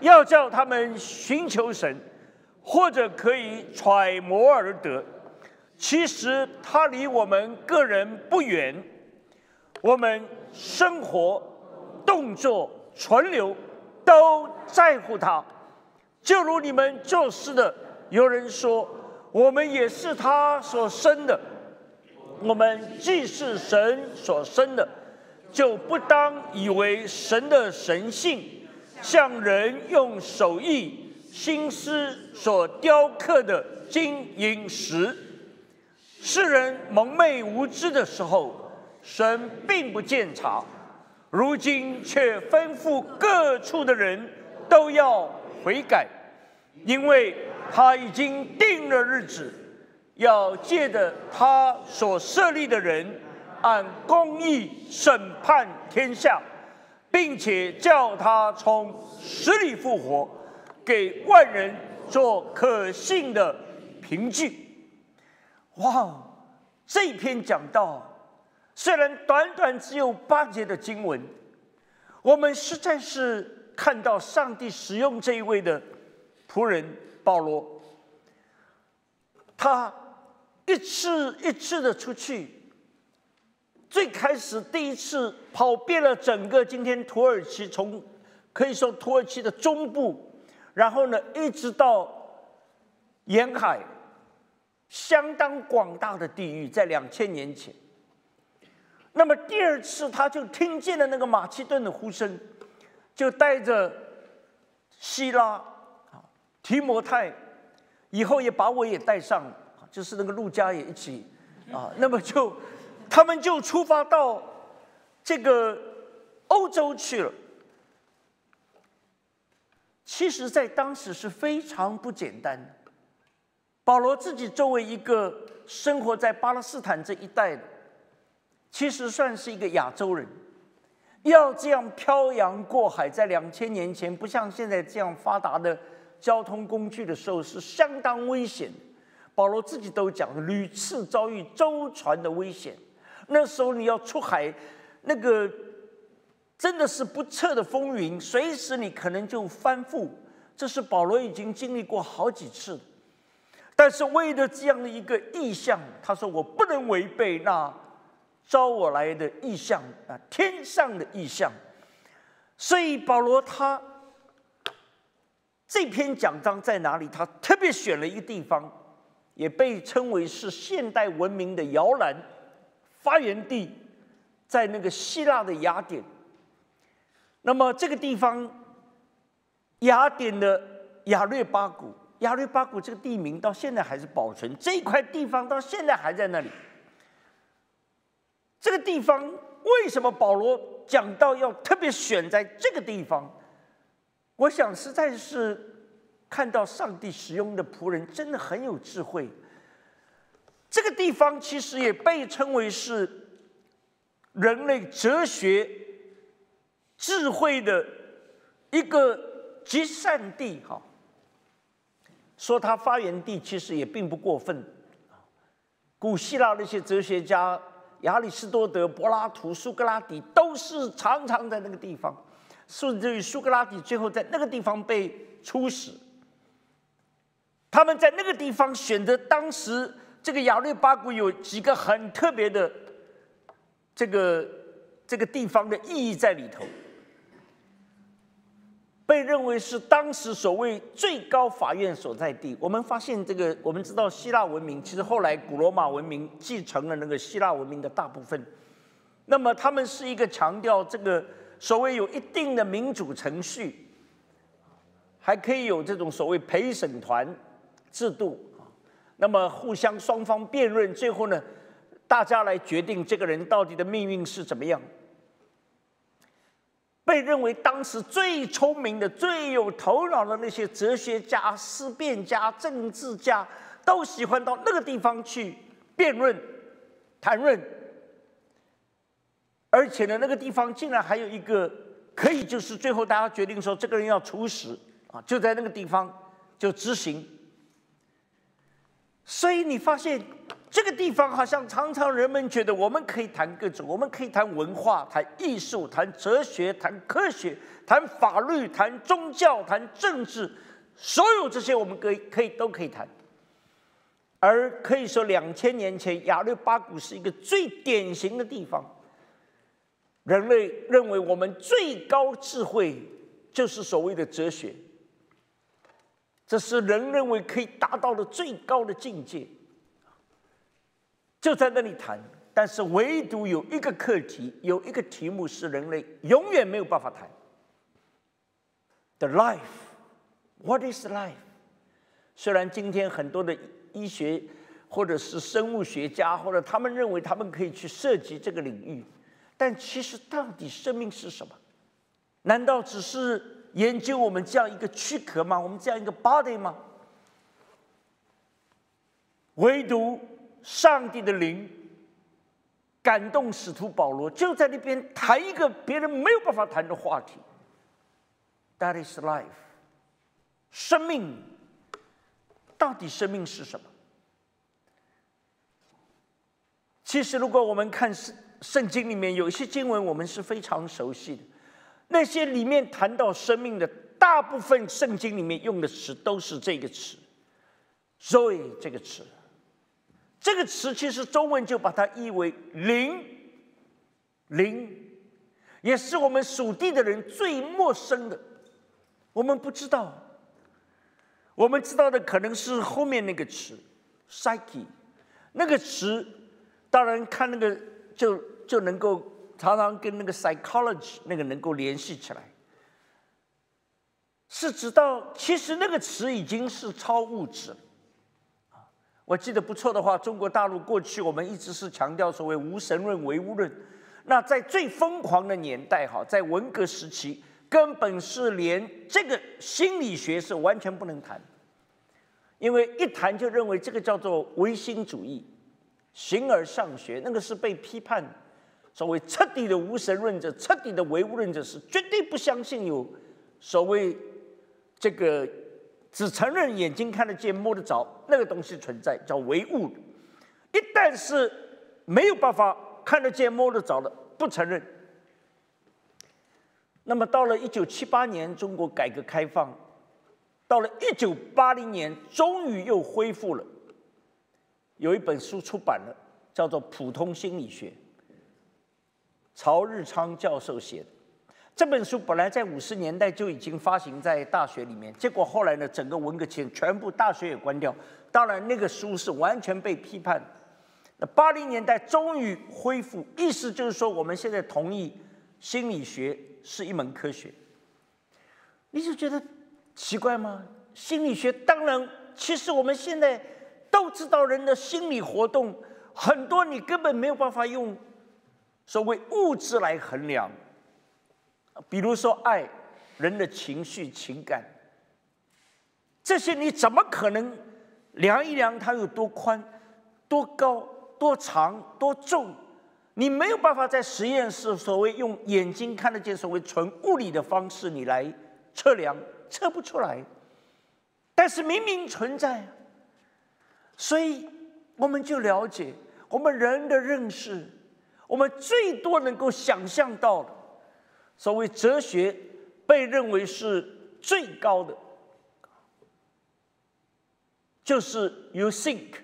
[0.00, 2.00] 要叫他们寻求神，
[2.62, 5.04] 或者可以揣摩而得。
[5.78, 8.74] 其实他离我们个人不远，
[9.80, 11.40] 我们生活、
[12.04, 13.56] 动作、存留
[14.04, 15.42] 都在乎他。
[16.20, 17.72] 就如你们做事的，
[18.10, 18.88] 有人说
[19.30, 21.38] 我们也是他所生的，
[22.42, 24.86] 我们既是神所生的，
[25.52, 28.42] 就不当以为神的神性
[29.00, 35.16] 像人用手艺、心思所雕刻的金银石。
[36.20, 38.70] 世人蒙昧无知的时候，
[39.02, 40.64] 神并不见察；
[41.30, 44.28] 如今却吩咐各处的人
[44.68, 45.30] 都要
[45.64, 46.06] 悔改，
[46.84, 47.34] 因为
[47.72, 49.52] 他已经定了日子，
[50.16, 53.20] 要借着他所设立的人，
[53.62, 56.42] 按公义审判天下，
[57.10, 60.28] 并且叫他从死里复活，
[60.84, 61.74] 给万人
[62.10, 63.54] 做可信的
[64.02, 64.67] 凭据。
[65.78, 66.22] 哇，
[66.86, 68.02] 这篇讲到，
[68.74, 71.20] 虽然短短只有八节的经文，
[72.22, 75.80] 我们实在是看到上帝使用这一位的
[76.48, 77.80] 仆人保罗，
[79.56, 79.92] 他
[80.66, 82.54] 一次一次的出去。
[83.90, 88.02] 最开始第一次跑遍了整个今天土耳其，从
[88.52, 90.42] 可以说土耳其的中部，
[90.74, 92.12] 然后呢一直到
[93.24, 93.80] 沿海，
[94.88, 97.74] 相当广大的地域，在两千年前。
[99.12, 102.38] 那么第二次他就听见了那个马其顿的呼声，
[103.14, 103.92] 就带着
[104.98, 105.52] 希拉
[106.10, 106.22] 啊
[106.62, 107.32] 提摩太，
[108.10, 109.44] 以后也把我也带上，
[109.90, 111.26] 就是那个陆家也一起
[111.72, 112.54] 啊，那么就。
[113.10, 114.42] 他们就出发到
[115.24, 115.78] 这个
[116.48, 117.32] 欧洲去了。
[120.04, 122.77] 其实，在当时是非常不简单的。
[123.88, 125.34] 保罗自己作为一个
[125.66, 127.62] 生活在巴勒斯坦这一带的，
[128.70, 130.28] 其实算是一个亚洲人，
[131.22, 135.74] 要这样漂洋过海，在两千年前不像现在这样发达的
[136.20, 138.70] 交通工具的时候，是相当危险。
[139.34, 142.76] 保罗自己都讲，屡次遭遇舟船的危险。
[143.28, 144.52] 那时候你要出海，
[145.00, 145.50] 那个
[146.58, 150.10] 真的是不测的风云，随时你可能就翻覆。
[150.54, 152.78] 这是保罗已经经历过好几次，
[153.78, 157.72] 但是为了这样的一个意向，他说我不能违背那
[158.44, 161.48] 招我来的意向啊，天上的意向。
[162.56, 163.80] 所以保罗他
[165.68, 167.06] 这篇讲章在哪里？
[167.06, 168.68] 他特别选了一个地方，
[169.34, 172.16] 也被称为是现代文明的摇篮。
[172.98, 173.72] 发源地
[174.48, 176.02] 在那个希腊的雅典，
[177.42, 178.50] 那么这个地方，
[179.78, 180.60] 雅典的
[181.04, 186.50] 雅略巴谷，亚略巴谷这个地名到现在还是保存，这一块地方到现在还在那里。
[188.60, 189.24] 这个地方
[189.62, 193.32] 为什么保罗讲到要特别选在这个地方？
[194.36, 195.88] 我想实在是
[196.28, 199.28] 看到上帝使用的仆人真的很有智慧。
[200.70, 203.28] 这个地方其实也被称为是
[204.32, 205.68] 人类哲学
[206.96, 207.86] 智慧的
[208.70, 209.18] 一个
[209.64, 210.82] 集散地，哈。
[212.38, 214.64] 说它发源地其实也并不过分。
[215.98, 217.60] 古希腊那些哲学家，
[218.00, 222.16] 亚里士多德、柏拉图、苏格拉底，都是常常在那个地方，
[222.66, 225.92] 甚至于苏格拉底最后在那个地方被处死。
[227.70, 229.92] 他们在那个地方选择当时。
[230.20, 232.70] 这个亚略巴谷有几个很特别的
[233.94, 234.46] 这个
[235.06, 236.64] 这个地方的意义在里头，
[239.08, 242.54] 被认为是当时所谓最高法院所在地。
[242.60, 248.44] 我们发现这个，我们知道希腊文明其实后来古罗马文明继承了那个希腊文明的大部分，
[249.24, 251.24] 那么他们是一个强调这个
[251.58, 253.88] 所谓有一定的民主程序，
[255.18, 257.26] 还可以有这种所谓陪审团
[257.90, 258.38] 制度。
[259.16, 261.42] 那么互相双方辩论，最后呢，
[262.06, 264.78] 大家来决定这个人到底的命运是怎么样。
[267.08, 273.48] 被认为当时最聪明的、最有头脑的那些哲学家、思辨家、政治家，
[273.82, 275.56] 都喜欢到那个地方去
[275.96, 276.38] 辩论、
[277.18, 277.58] 谈论。
[279.70, 281.72] 而且呢，那个地方竟然还有一个
[282.14, 284.78] 可以，就是最后大家决定说这个人要处死
[285.10, 286.14] 啊，就在那个地方
[286.58, 287.26] 就执行。
[289.24, 290.20] 所以你发现
[290.70, 300.50] 这个地方好像常常人们觉得我们可以谈各种，我们可以谈文化、谈艺术、谈哲学、谈科学、谈法律、谈宗教、谈政治，
[300.94, 303.08] 所有这些我们可以可以都可以谈。
[304.40, 308.84] 而可以说，两千年前亚略巴谷是一个最典型的地方。
[310.24, 313.02] 人类认为我们最高智慧
[313.52, 314.74] 就是所谓的哲学。
[316.46, 319.46] 这是人认为可以达到的最高的境界，
[321.48, 322.22] 就在那里谈。
[322.52, 327.26] 但是唯独有一个课题，有一个题目是人类永远没有办法谈
[329.18, 329.58] ：the life。
[330.58, 331.32] What is life？
[332.36, 333.56] 虽然今天很多的
[333.92, 334.42] 医学
[334.88, 339.02] 或者是生物学家，或者他们认为他们可以去涉及这个领域，
[339.56, 341.54] 但其实到底生命是什么？
[342.42, 343.40] 难道只是？
[343.74, 345.60] 研究我们这样一个躯壳吗？
[345.60, 346.74] 我们这样一个 body 吗？
[349.56, 350.18] 唯独
[350.62, 351.68] 上帝的灵
[353.02, 357.34] 感动使徒保罗，就在那边谈一个别人没有办法谈的话题。
[358.78, 359.46] That is life，
[360.70, 361.42] 生命
[362.76, 363.86] 到底生命是什么？
[367.02, 371.42] 其实，如果我们看圣圣经里面有一些经文，我们是非常熟悉的。
[372.08, 373.86] 那些里面谈到生命的
[374.18, 377.16] 大部分，圣经里面用的词都是这个词
[378.20, 379.26] “joy” 这个词。
[380.40, 383.24] 这个词其实中文就把它译为“灵”，
[384.48, 385.10] 灵，
[385.82, 388.40] 也是我们属地的人最陌生的。
[389.32, 390.16] 我们不知道，
[391.54, 393.78] 我们知道的可能是后面那个词
[394.30, 394.86] “psyche”，
[395.52, 396.26] 那个词。
[396.90, 397.78] 当然，看那个
[398.16, 399.22] 就就能够
[399.58, 402.50] 常常跟那个 psychology 那个能够联系起来，
[404.48, 407.76] 是直到其实那个词已经是超物质了。
[409.28, 413.70] 我记得不错的话，中国大陆过去我们一直是强调所谓无神论、唯物论。
[414.24, 421.38] 那在最疯狂的年代，哈，在文革时期，根本是连这个心理学是完全不能谈，
[422.56, 425.46] 因为一谈就认为这个叫做唯心主义。
[426.14, 428.24] 形而上学，那个是被批判，
[428.94, 433.06] 所谓彻底的无神论者、彻底的唯物论者是绝对不相信有
[433.60, 434.16] 所谓
[434.98, 435.46] 这个
[436.10, 439.88] 只承认眼睛看得见、摸得着那个东西存在，叫唯物。
[440.72, 441.50] 一旦是
[442.04, 444.82] 没有办法看得见、摸得着的，不承认。
[447.04, 449.74] 那么到了一九七八年，中国改革开放，
[450.66, 453.64] 到了一九八零年，终于又恢复了。
[454.96, 456.16] 有一本书出版了，
[456.52, 457.90] 叫做《普通心理学》，
[459.54, 461.06] 曹日昌教授写的。
[461.78, 467.94] 这本书本来在五十年代就已经发行在大学里面，结果后来呢，整个文革前全部大学也关掉。
[468.32, 470.42] 当然，那个书是完全被批判。
[471.18, 475.16] 那八零年代终于恢复，意思就是说，我们现在同意
[475.60, 477.54] 心理学是一门科学。
[478.90, 479.40] 你就觉得
[479.94, 480.64] 奇怪吗？
[480.94, 483.40] 心理学当然，其实我们现在。
[483.90, 485.74] 都知道人的心理活动
[486.12, 487.96] 很多，你根本没有办法用
[488.84, 490.50] 所谓物质来衡量。
[491.88, 492.68] 比如说爱，
[493.16, 494.64] 人的情绪、情感，
[496.22, 497.56] 这些你怎么可能
[498.12, 499.62] 量一量它有多宽、
[500.28, 500.80] 多高、
[501.18, 502.54] 多长、多重？
[503.14, 508.32] 你没有办法在实验室所谓用眼睛看得见所谓纯物理的方式你来
[508.74, 509.16] 测量，
[509.50, 510.22] 测不出来。
[511.34, 512.64] 但是明明存在。
[513.96, 514.48] 所以
[514.96, 515.92] 我们就了解，
[516.28, 517.68] 我们人的认识，
[518.28, 520.50] 我们最多能够想象到的，
[521.38, 522.36] 所谓哲学
[522.84, 524.94] 被认为是最高的，
[527.84, 529.14] 就是 you think。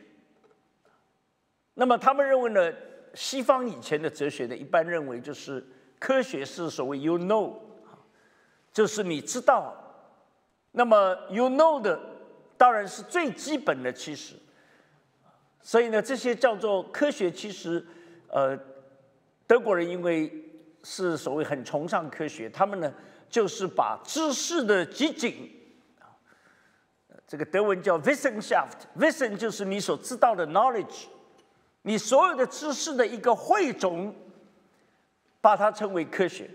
[1.74, 2.72] 那么他们认为呢，
[3.14, 5.66] 西方以前的哲学呢，一般认为就是
[5.98, 7.54] 科学是所谓 you know，
[8.72, 9.80] 就是你知道。
[10.70, 12.00] 那么 you know 的
[12.56, 14.36] 当然是最基本的，其实。
[15.62, 17.84] 所以呢，这些叫做科学，其实，
[18.28, 18.56] 呃，
[19.46, 20.43] 德国人因为
[20.84, 22.94] 是所谓很崇尚科学，他们呢
[23.28, 25.50] 就是把知识的集锦，
[25.98, 26.12] 啊，
[27.26, 31.06] 这个德文叫 Wissenschaft，Wissen 就是你所知道的 knowledge，
[31.82, 34.14] 你所有的知识的一个汇总，
[35.40, 36.50] 把它称为科学。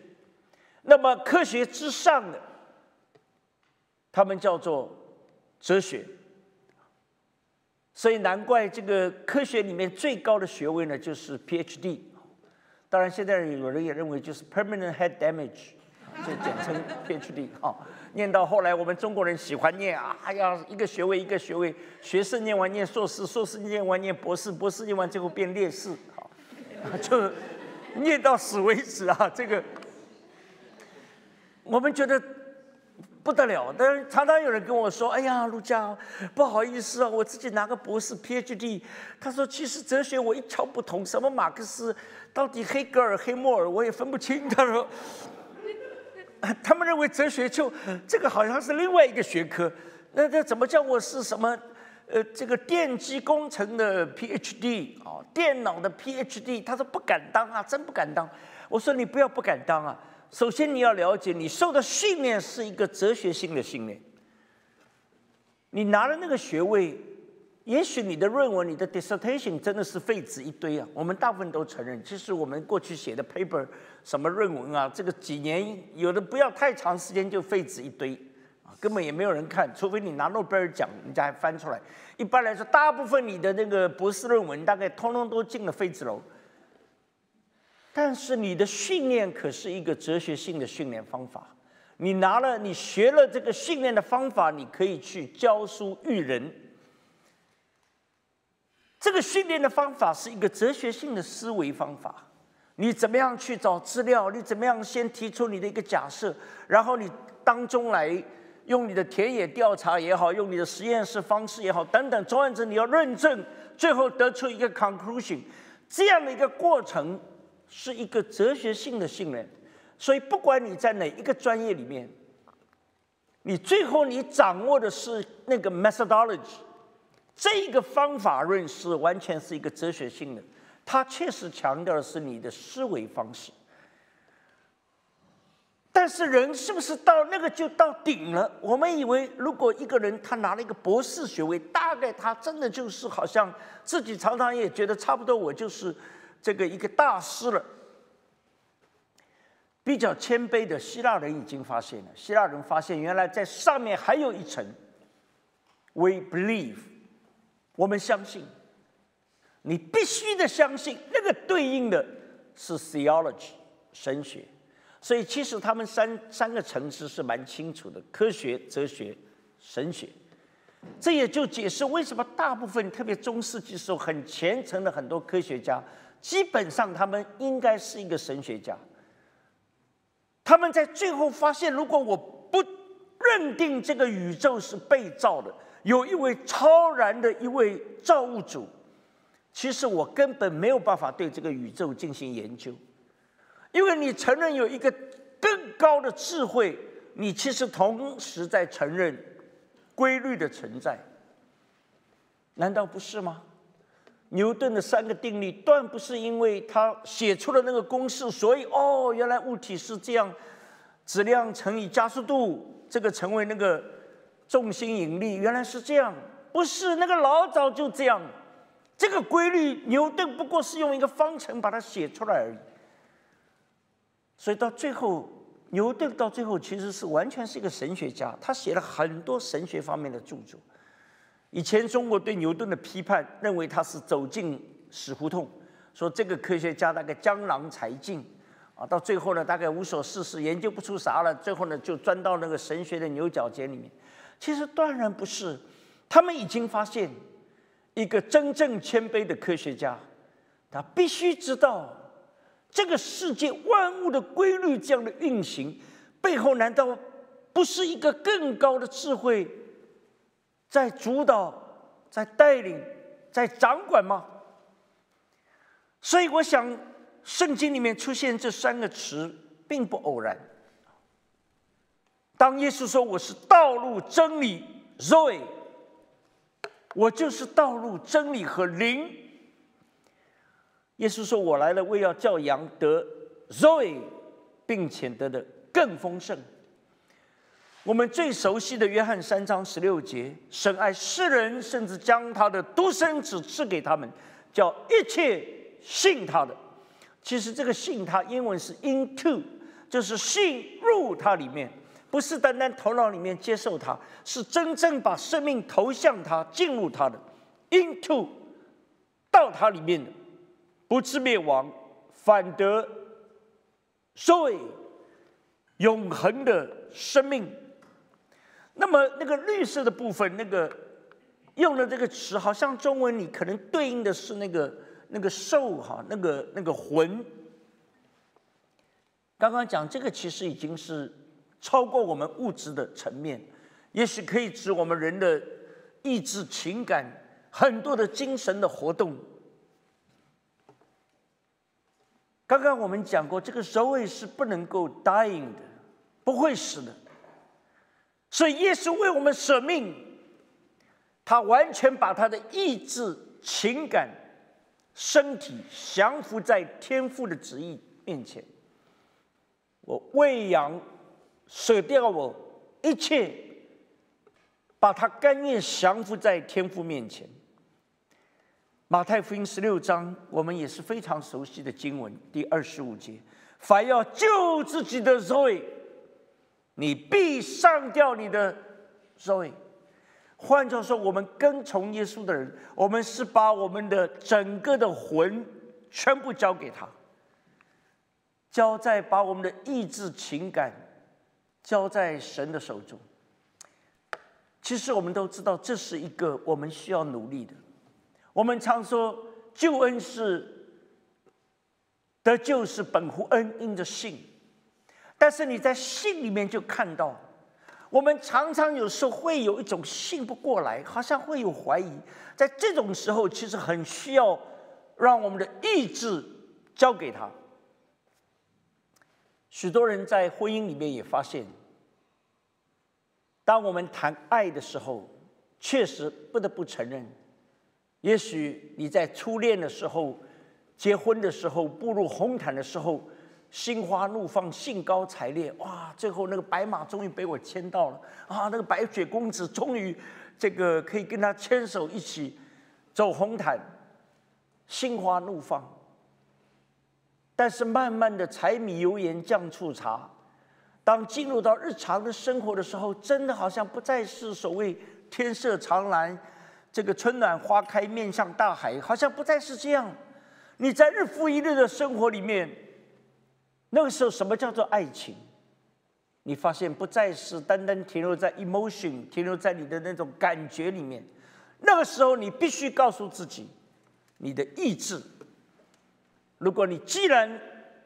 [0.84, 2.40] 那么科学之上的，
[4.12, 4.96] 他们叫做
[5.60, 6.06] 哲学。
[7.94, 12.00] 所以难怪这个科学里面最高的学位呢，就是 PhD。
[12.92, 15.74] 当然，现在有人也认为就是 Permanent Head Damage，
[16.26, 16.76] 就简称
[17.08, 17.48] PhD。
[17.62, 17.78] 哈，
[18.14, 25.92] 念到后来，我们中国人喜欢念啊，哎呀，一个学位一个学位，学士念完念硕士，硕士念完念博士，博士念完最后变烈士，
[27.00, 27.32] 就
[27.94, 29.32] 念到死为止啊。
[29.36, 29.64] 这个
[31.62, 32.20] 我们觉得。
[33.22, 35.96] 不得了，但是常常有人跟我说：“哎呀，陆家，
[36.34, 38.82] 不好意思啊，我自己拿个博士 PhD。”
[39.20, 41.96] 他说：“其实哲学我一窍不通，什么马克思，
[42.34, 44.88] 到底黑格尔、黑默尔，我也分不清。”他说
[46.64, 47.72] ：“他们认为哲学就
[48.08, 49.72] 这个好像是另外一个学科。
[50.14, 51.58] 那这怎么叫我是什么？
[52.08, 58.28] 呃，这个电机工程的 PhD 啊，电脑的 PhD？” 他说：“不敢当啊，真不敢当。”
[58.70, 60.00] 我说：“你不要不敢当啊。”
[60.32, 64.00] 首先，你要了解，你受的训练是一个哲学性的训练。
[65.72, 67.00] 你拿了那个学位，
[67.70, 70.88] 也许你的论文、你的 dissertation 真的是废纸一堆啊。
[70.92, 73.64] 我们大部分都承认，其实我们过去写的 paper
[74.04, 78.18] 什么论文啊，这个几年有的不要太长时间就废纸一堆
[78.64, 81.80] 啊，根本也没有人看，除非你拿诺贝尔奖，人家还翻出来。
[82.18, 86.20] 一般来说，大部分你的那个博士论文大概通通都进了废纸篓。
[87.94, 91.56] 但是你的训练可是一个哲学性的训练方法。
[91.98, 96.52] 你拿了，你学了这个训练的方法，你可以去教书育人。
[99.00, 102.14] 这个训练的方法是一个哲学性的思维方法。
[102.76, 104.30] 你怎么样去找资料？
[104.30, 106.34] 你怎么样先提出你的一个假设，
[106.68, 107.10] 然后你
[107.44, 108.24] 当中来
[108.66, 113.44] 用你的田野调查也好，用你的实验室方式也好，等等，总而言之，你要论证，
[113.76, 115.40] 最后得出一个 conclusion，
[115.90, 117.20] 这样的一个过程
[117.68, 119.50] 是一个哲学性的训练。
[119.98, 122.10] 所以，不管你在哪一个专业里面，
[123.42, 126.60] 你最后你掌握的是那个 methodology，
[127.40, 130.44] 这个方法论是完全是一个哲学性的。
[130.86, 133.52] 它确实强调的是你的思维方式，
[135.92, 138.52] 但是人是不是到那个就到顶了？
[138.60, 145.96] 我们以为，如果一个人他拿了一个博士学位，大概他真的就是好像自己常常也觉得差不多，我就是
[146.42, 147.64] 这个一个大师了。
[149.84, 154.66] 比较谦卑的希腊人已经发现了，希腊人发现原来在上面还有一层
[155.94, 156.78] ，We believe，
[157.80, 158.46] 我们相信。
[159.62, 162.06] 你必须的相信，那个对应的
[162.54, 163.52] 是 theology
[163.94, 164.46] 神学，
[165.00, 169.18] 所以其实他们三三个层次是蛮清楚的：科学、哲学、
[169.60, 170.10] 神学。
[171.00, 175.82] 这也就解释为什么大部分特别中世纪时候很虔诚的很多科学家，
[176.20, 178.78] 基本上他们应该是一个神学家。
[180.44, 182.62] 他们在最后发现，如果我不
[183.20, 185.54] 认定这个宇宙是被造的，
[185.84, 188.68] 有一位超然的一位造物主。
[189.52, 192.72] 其实我根本没有办法对这个宇宙进行研究，
[193.72, 194.94] 因为你承认有一个
[195.42, 196.78] 更高的智慧，
[197.16, 199.18] 你其实同时在承认
[199.96, 200.98] 规律的存在，
[202.54, 203.42] 难道不是吗？
[204.30, 210.32] 牛顿的三个定律，断不是因为他写出了那个公式，所以哦，原来物体是这样，
[211.08, 213.84] 质量乘以加速度，这个成为那个
[214.50, 216.12] 重心引力，原来是这样，
[216.52, 218.20] 不是那个老早就这样。
[218.98, 222.58] 这个规律，牛顿不过是用一个方程把它写出来而已。
[224.36, 225.30] 所以到最后，
[225.70, 230.60] 牛顿到最后其实是完全是一个神学家，他写了很多神学方面的著作。
[231.52, 235.48] 以前中国对牛顿的批判，认为他是走进死胡同，
[235.94, 238.26] 说这个科学家大概江郎才尽
[238.74, 243.90] 啊，到最后呢，大概无所事事，研究不出啥了，最后呢就钻到那个神学的牛角尖里面。
[244.40, 245.60] 其实断然不是，
[246.08, 247.10] 他们已经发现。
[247.96, 250.00] 一个真正谦卑的科学家，
[250.72, 251.94] 他必须知道
[252.70, 255.78] 这个世界万物的规律这样的运行
[256.22, 256.98] 背后，难道
[257.52, 259.46] 不是一个更高的智慧
[260.70, 261.62] 在主导、
[262.10, 262.82] 在带领、
[263.34, 264.26] 在掌管吗？
[266.02, 266.78] 所以，我想
[267.24, 269.36] 圣经里面出现这三个词
[269.68, 270.38] 并不偶然。
[272.40, 274.64] 当耶稣说：“我是道路、真理、
[274.98, 275.42] Zoe。”
[276.96, 279.12] 我就是道路、真理和灵。
[280.96, 283.06] 耶稣说：“我来了，为要叫羊得
[283.50, 283.98] Zoe，
[284.66, 286.42] 并且得的更丰盛。”
[287.84, 294.10] 我们最熟悉的约翰三章十六节：“神爱世人，甚至将他的独生子赐给他们，
[294.54, 295.46] 叫一切
[295.82, 296.56] 信他的。”
[297.22, 299.44] 其实这个“信他”英文是 “into”，
[299.90, 301.70] 就是信入他里面。
[302.12, 303.96] 不是单单头脑里面接受它，
[304.26, 307.20] 是真正把生命投向它、进入它的
[307.70, 308.28] ，into，
[309.30, 310.10] 到它里面的，
[310.88, 311.72] 不致灭亡，
[312.14, 312.88] 反得
[314.16, 314.58] 所以
[315.78, 317.48] 永恒的生命。
[318.74, 320.76] 那么那个绿色的部分，那个
[321.56, 324.74] 用的这个词，好像中文里可能对应的是那个
[325.10, 327.24] 那个兽哈，那个那个魂。
[329.38, 331.14] 刚刚讲这个，其实已经是。
[331.62, 333.42] 超过我们物质的层面，
[333.92, 335.42] 也许可以指我们人的
[336.02, 337.06] 意志、情感，
[337.50, 339.18] 很多的精神的活动。
[342.48, 345.62] 刚刚我们讲过，这个首尾是不能够 dying 的，
[346.24, 346.96] 不会死的。
[348.32, 349.94] 所以耶稣为我们舍命，
[351.26, 354.10] 他完全把他的意志、情感、
[354.94, 355.58] 身体
[355.94, 358.42] 降服在天父的旨意面前。
[359.82, 360.80] 我喂养。
[361.50, 362.34] 舍掉我
[362.84, 363.34] 一切，
[364.80, 367.28] 把他甘愿降服在天父面前。
[368.88, 373.20] 马太福音十六章，我们也是非常熟悉的经文，第二十五节：
[373.58, 375.64] 凡要救自己的 Zoe，
[376.76, 378.56] 你必上掉你的
[379.20, 379.52] Zoe。
[380.38, 385.46] 换句话说，我们跟从耶稣的人，我们是把我们的整个的魂
[385.90, 386.88] 全部交给他。
[388.50, 390.72] 交在把我们的意志、情感
[391.70, 392.98] 交在神的手中。
[394.60, 397.54] 其实我们都知道，这是一个我们需要努力的。
[398.34, 400.82] 我们常说，救恩是
[402.24, 404.18] 得救是本乎恩，因着信。
[405.16, 407.16] 但是你在信里面就看到，
[407.92, 412.00] 我们常常有时候会有一种信不过来，好像会有怀疑。
[412.36, 414.40] 在这种时候，其实很需要
[414.98, 416.26] 让我们的意志
[416.74, 417.30] 交给他。
[419.52, 421.46] 许多人在婚姻里面也发现，
[423.50, 425.10] 当我们谈爱的时候，
[425.60, 427.04] 确实不得不承认，
[428.02, 430.16] 也许你在初恋的时候、
[430.78, 433.02] 结婚的时候、步入红毯的时候。
[433.50, 435.92] 心花怒放，兴高采烈，哇！
[435.98, 438.48] 最后那个白马终于被我牵到了啊！
[438.50, 439.98] 那个白雪公子终于
[440.38, 442.38] 这个可以跟他牵手一起
[442.94, 443.60] 走红毯，
[444.68, 445.68] 心花怒放。
[447.36, 450.08] 但是慢慢的，柴米油盐酱醋茶，
[450.84, 454.76] 当进入到日常的生活的时候，真的好像不再是所谓
[455.10, 456.18] 天色长蓝，
[456.72, 459.94] 这个春暖花开，面向大海，好像不再是这样。
[460.58, 462.50] 你在日复一日的生活里面。
[463.72, 465.16] 那个时候，什么叫做爱情？
[466.24, 471.04] 你发现不再是单单停留在 emotion，停留在你的那种感觉里面。
[471.60, 473.48] 那个时候，你必须告诉自己，
[474.18, 475.00] 你的意志。
[476.40, 477.40] 如果你既然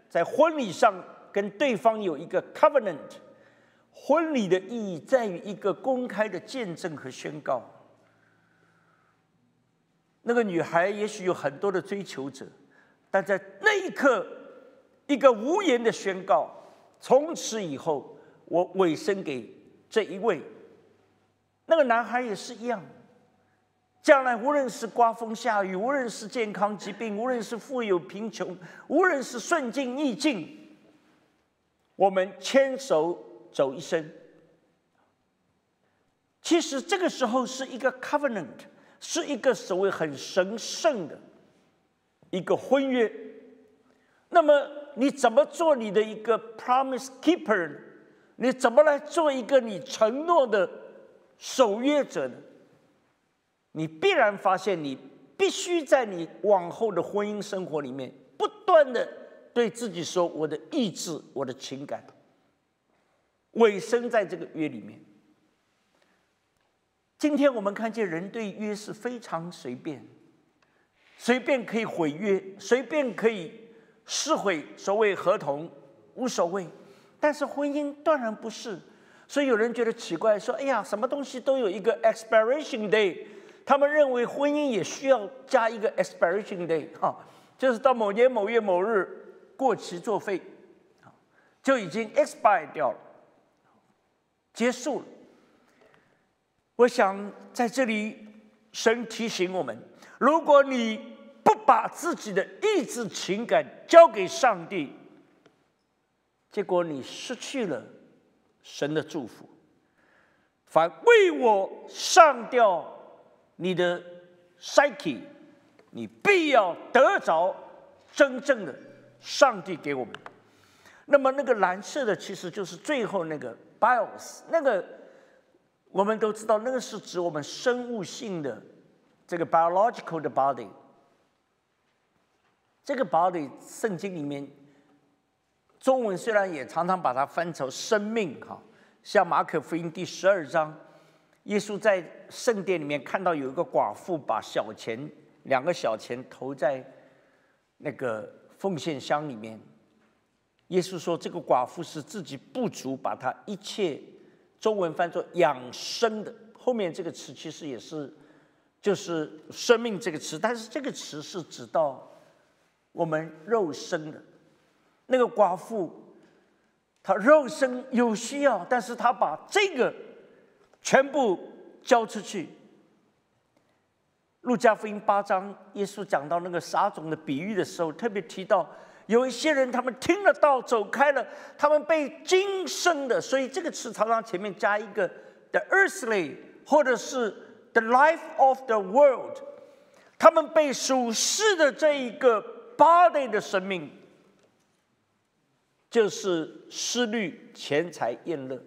[0.10, 0.94] 在婚礼上
[1.34, 3.18] 跟对方有一个 covenant，
[3.92, 7.62] 婚礼的意义在于一个公开的见证和宣告。
[10.22, 12.46] 那个女孩也许有很多的追求者，
[13.12, 14.26] 但在那一刻。
[15.06, 16.50] 一个无言的宣告，
[16.98, 19.54] 从此以后，我委身给
[19.90, 20.42] 这一位。
[21.66, 22.82] 那个男孩也是一样，
[24.02, 28.58] 将来无论是刮风下雨，无论是健康疾病，无论是富有贫穷，
[28.88, 30.63] 无论是顺境逆境，
[31.96, 34.12] 我们牵手走一生。
[36.42, 38.48] 其实这个时候是一个 covenant，
[39.00, 41.20] 是一个所谓很神圣的
[42.30, 43.12] 一个婚约。
[44.30, 44.54] 那么。
[44.96, 47.80] 你怎么做你的一个 promise keeper？
[48.36, 50.70] 你怎么来做一个你承诺的
[51.36, 52.36] 守约者呢？
[53.72, 54.96] 你必然发现，你
[55.36, 59.04] 必须在你往后的婚姻生活里面，不断的
[59.54, 62.04] 对自己说：“我的意志，我的情感，
[63.52, 65.00] 委身在这个约里面。”
[67.20, 70.06] 今天我们看见人对约是非常随便，
[71.18, 73.62] 随便可以毁约，随便可以。
[74.06, 75.72] 撕毁所谓合同
[76.16, 76.68] 无所谓，
[77.22, 78.78] 但是婚姻当然不是，
[79.30, 83.26] 所以有人觉得奇怪，说：“哎呀，什么东西都有一个 expiration day。”
[83.66, 87.18] 他们认为婚姻也需要加一个 expiration day，哈，
[87.58, 89.08] 就是到某年某月某日
[89.64, 90.42] 过期作废，
[91.62, 92.98] 就已经 expire 掉了，
[94.54, 95.06] 结束了。
[96.76, 98.28] 我想在这里，
[98.74, 99.82] 神提醒我们：
[100.20, 104.94] 如果你不把自己的意志、情感交给上帝，
[106.52, 107.82] 结果你失去了
[108.64, 109.50] 神的祝福。
[110.66, 112.86] 反为我上吊
[113.56, 114.04] 你的
[114.60, 115.22] psyche，
[115.92, 117.56] 你必要得着
[118.12, 118.78] 真正的
[119.24, 120.14] 上帝给我们。
[121.06, 124.86] 那么那个蓝色的其实就是最后那个 bios，那个
[125.92, 128.62] 我们都知道，那个是指我们生物性的
[129.26, 130.68] 这个 biological 的 body。
[132.84, 134.46] 这个 body 圣经里面，
[135.80, 138.62] 中文虽然也常常把它翻成生命哈，
[139.04, 140.78] 像马可福音第十二章，
[141.44, 145.10] 耶稣在圣殿里面看到有一个寡妇把小钱
[145.44, 146.86] 两个小钱投在
[147.78, 148.30] 那个
[148.64, 149.60] 奉献箱里面，
[150.70, 154.02] 耶稣说这个寡妇是自己不足，把她一切
[154.58, 158.14] 中文翻作养生的，后面这个词其实也是
[158.82, 162.10] 就是生命这个词，但是这个词是指到。
[162.94, 164.24] 我们肉身的
[165.08, 165.92] 那个寡妇，
[167.02, 169.92] 她肉身有需要，但是她把这个
[170.80, 171.38] 全部
[171.82, 172.48] 交出去。
[174.44, 178.70] 路加福音八章，耶稣讲到那个撒种的比喻的时候，特别提到
[179.08, 181.28] 有一些人，他们听了道走开了，
[181.58, 185.06] 他们被今生的，所以这个词常常前面加一个
[185.52, 187.30] the earthly，或者是
[187.74, 189.38] the life of the world，
[190.18, 192.44] 他们被属世的这一个。
[192.76, 193.88] body 的生命
[195.92, 198.60] 就是思虑、钱财、厌乐。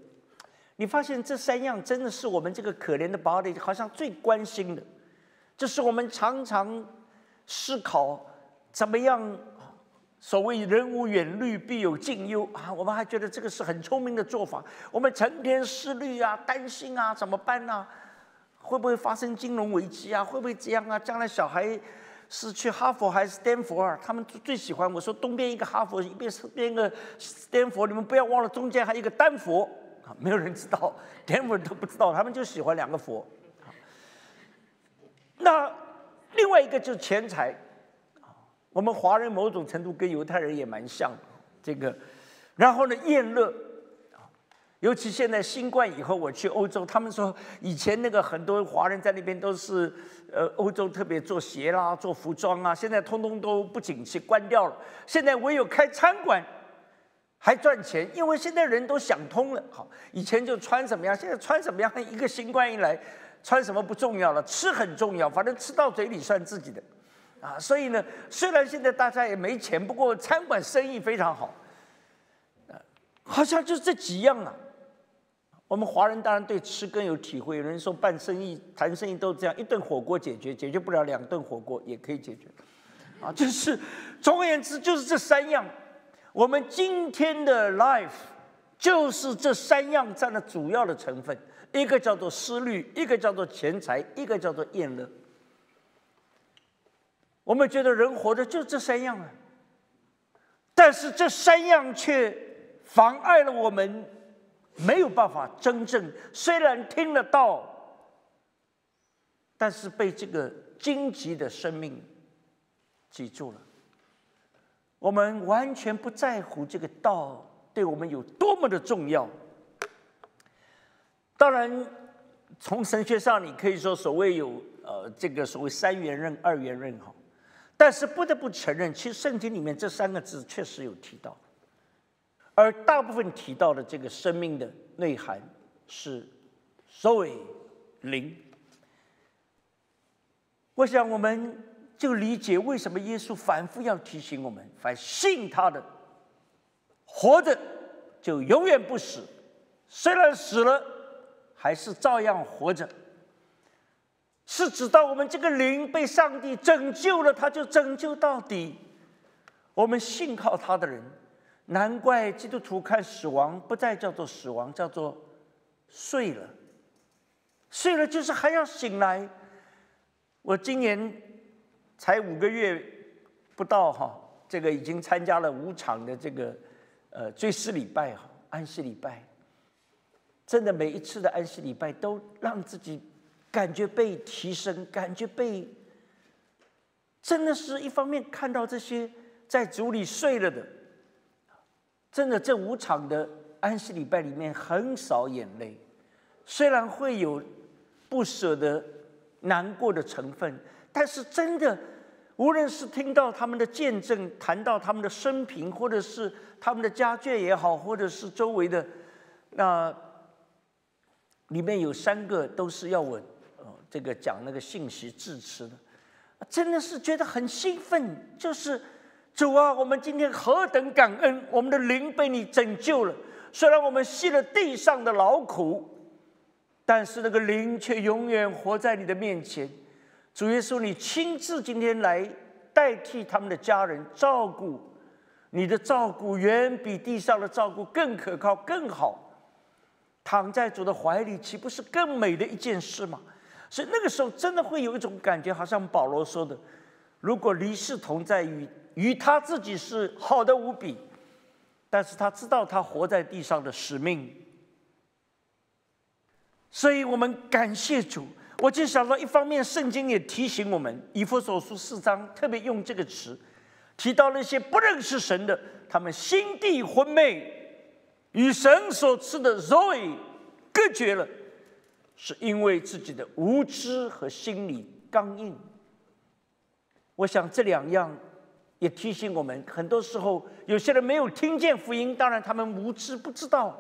[0.77, 4.83] 你发现这三样真的是我们这个可怜的 body 好像最关心的，
[5.57, 6.84] 这是我们常常
[7.46, 8.20] 思考
[8.70, 9.38] 怎么样
[10.18, 14.62] 所谓“人无远虑，必有近忧”啊，我们还觉得这个是很聪明的做法。
[14.90, 17.86] 我们成天思虑啊，担心啊，怎么办呢？
[18.61, 20.24] 会不会发生金融危机啊？
[20.24, 20.98] 会不会这样啊？
[20.98, 21.78] 将来小孩
[22.28, 23.96] 是去哈佛还是斯坦福啊？
[24.02, 29.62] 他们最喜欢我说东边一个哈佛，一边是边个斯坦福，你们不要忘了中间还有一个丹佛
[30.04, 30.16] 啊！
[30.18, 30.92] 没有人知道，
[31.26, 33.24] 连我都不知道，他们就喜欢两个佛。
[35.39, 35.72] 那
[36.34, 37.55] 另外一个就是钱财。
[38.72, 41.11] 我们华人某种程度跟犹太人也蛮像，
[41.62, 41.97] 这个，
[42.57, 43.51] 然后呢，厌乐，
[44.80, 49.91] 尤其现在新冠以后，我去欧洲，他们说以前那个很多华人在那边都是，
[50.30, 54.76] 呃，欧洲特别做鞋啦、做服装啊，现在通通都不景气，关掉了。
[55.07, 56.45] 现在唯有开餐馆
[57.39, 59.64] 还赚钱，因为现在人都想通了。
[59.70, 63.01] 好，以前就穿什么样，现在穿什么样，一个新冠一来，
[63.47, 66.82] 穿什么不重要了，吃很重要，反正吃到嘴里算自己的。
[67.40, 71.55] 啊，所以呢，虽然现在大家也没钱，不过餐馆生意非常好，
[73.22, 74.53] 好像就这几样啊。
[75.68, 82.49] 我们华人当然对吃更有体会，有人说办生意、谈生意都这样，一顿火锅解决，解决不了两顿火锅也可以解决，
[83.20, 83.78] 啊， 就是
[84.20, 85.64] 总而言之就是这三样。
[86.32, 88.11] 我们今天的 life
[88.76, 91.38] 就是这三样占了主要的成分，
[91.77, 95.07] 一个叫做思虑，一个叫做钱财，一个叫做厌乐。
[97.45, 99.31] 我们觉得人活着就这三样啊，
[100.74, 102.37] 但是这三样却
[102.83, 104.05] 妨碍了我们
[104.77, 106.11] 没有办法真正。
[106.33, 107.68] 虽然听得到，
[109.59, 112.03] 但是被这个荆棘的生命
[113.11, 113.61] 记住了。
[114.99, 119.29] 我们完全不在乎这个道对我们有多么的重要。
[121.37, 121.87] 当然，
[122.59, 127.12] 从神学上，你可以说所谓有呃这个所谓三元论、二元论哈。
[127.76, 131.37] 但是不得不承认，其实圣经里面这三个字确实有提到，
[132.55, 135.39] 而大部分提到的这个生命的内涵
[135.87, 136.26] 是
[136.89, 137.37] 所谓
[138.01, 138.34] 灵。
[140.74, 141.62] 我想我们
[141.99, 145.84] 就理解为什么耶稣反复要提醒我们：凡信他的，
[147.05, 147.59] 活着
[148.22, 149.20] 就永远不死；
[149.87, 150.82] 虽然死了，
[151.66, 152.88] 还是照样活着。
[154.46, 158.78] 是指到我们这个灵被上帝拯救了，他就拯救到底。
[159.74, 161.02] 我们信靠他的人，
[161.64, 165.20] 难怪基督徒看死亡不再叫做死亡，叫做
[165.88, 166.48] 睡了。
[167.68, 169.28] 睡了就是还要醒来。
[170.42, 171.12] 我今年
[171.98, 172.80] 才五个月
[173.56, 174.16] 不到哈，
[174.48, 176.56] 这个已经参加了五场的这个
[177.10, 179.24] 呃追思礼拜哈，安息礼拜。
[180.47, 183.03] 真的每一次的安息礼拜都让自己。
[183.49, 185.66] 感觉被提升，感觉被，
[187.22, 189.11] 真的是一方面看到这些
[189.49, 190.66] 在主里睡了的，
[192.12, 193.26] 真的这五场的
[193.61, 195.74] 安息礼拜里面很少眼泪，
[196.44, 197.42] 虽然会有
[198.11, 198.84] 不舍得、
[199.40, 200.59] 难过的成分，
[200.92, 201.78] 但是真的，
[202.36, 206.30] 无论是听到他们的见证，谈到他们的生平，或者是
[206.61, 208.86] 他们的家眷也好，或者是周围的
[209.51, 209.97] 那
[211.49, 213.20] 里面有三个都是要我。
[213.88, 215.74] 这个讲那个信息致辞的，
[216.51, 218.36] 真的是觉得很兴奋。
[218.36, 218.82] 就是
[219.32, 223.14] 主啊，我们今天何等感恩，我们的灵被你拯救了。
[223.53, 225.88] 虽然我们吸了地上的劳苦，
[226.84, 229.70] 但是那个灵却永远活在你的面前。
[230.34, 232.28] 主耶稣，你亲自今天来
[232.74, 234.80] 代替他们的家人照顾，
[235.51, 239.26] 你的照顾远比地上的照顾更可靠、更好。
[240.27, 243.20] 躺在主的怀里，岂不是更美的一件事吗？
[243.70, 246.59] 所以那个时候真的会有一种感觉，好像保罗说的
[247.20, 250.99] ：“如果离世同在，与与他自己是好的无比。”
[251.89, 254.35] 但是他知道他活在地上的使命，
[256.72, 258.27] 所以我们感谢主。
[258.59, 263.39] 我就想到，一方面圣经也提醒我们，《以弗所书》四章特别用这个词，
[263.97, 265.59] 提到那些不认识神的，
[265.89, 267.65] 他们心地昏昧，
[268.37, 270.14] 与神所赐的 Zoe
[270.72, 271.26] 隔绝了。
[272.18, 275.55] 是因为自己的无知和心理刚硬。
[277.14, 278.16] 我想这两样
[278.78, 283.78] 也提醒我们，很多时候有些人没有听见福音，当然他们无知不知道，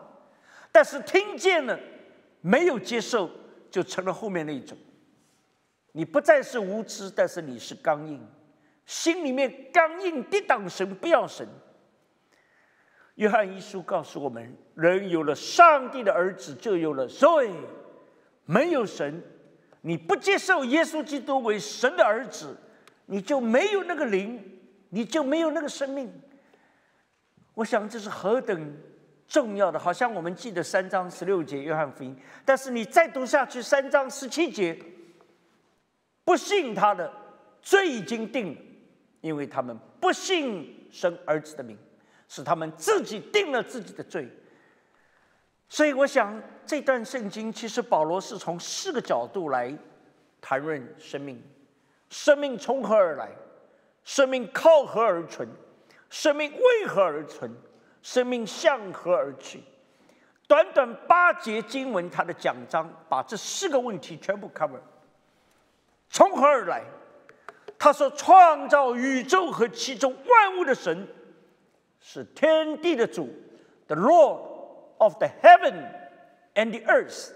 [0.70, 1.80] 但是听见了
[2.42, 3.30] 没有接受，
[3.70, 4.76] 就成了后面那一种。
[5.92, 8.20] 你不再是无知，但是你是刚硬，
[8.84, 11.48] 心里面刚硬，抵挡神，不要神。
[13.16, 17.50] 约翰一书告诉我们：人有了上帝的儿子，就有了所以。
[18.48, 19.20] 没有神，
[19.80, 22.56] 你不接受耶稣基督为神的儿子，
[23.06, 24.40] 你就没有那个灵，
[24.90, 26.08] 你就没有那个生命。
[27.54, 28.72] 我想这是何等
[29.26, 34.78] 重要的，好像我们记得三章十六节约翰福音，但是你再读下去三章十七节，
[36.22, 37.12] 不信他的
[37.60, 38.60] 罪已经定了，
[39.22, 41.76] 因为他们不信生儿子的名，
[42.28, 44.28] 是他们自己定了自己的罪。
[45.68, 49.76] 所以我想这段圣经其实保罗是从四个角度来
[50.40, 51.42] 谈论生命：
[52.10, 53.30] 生命从何而来？
[54.04, 55.48] 生命靠何而存？
[56.08, 57.50] 生命为何而存？
[58.02, 59.60] 生命向何而去？
[60.46, 64.78] 短短八节经文，他的讲章把这四个问题全部 cover。
[66.08, 66.84] 从何而来？
[67.76, 71.06] 他说：“创造宇宙和其中万物的神，
[72.08, 73.28] 是天地的主
[73.88, 74.38] ，the Lord
[74.98, 75.90] of the heaven
[76.54, 77.32] and the earth。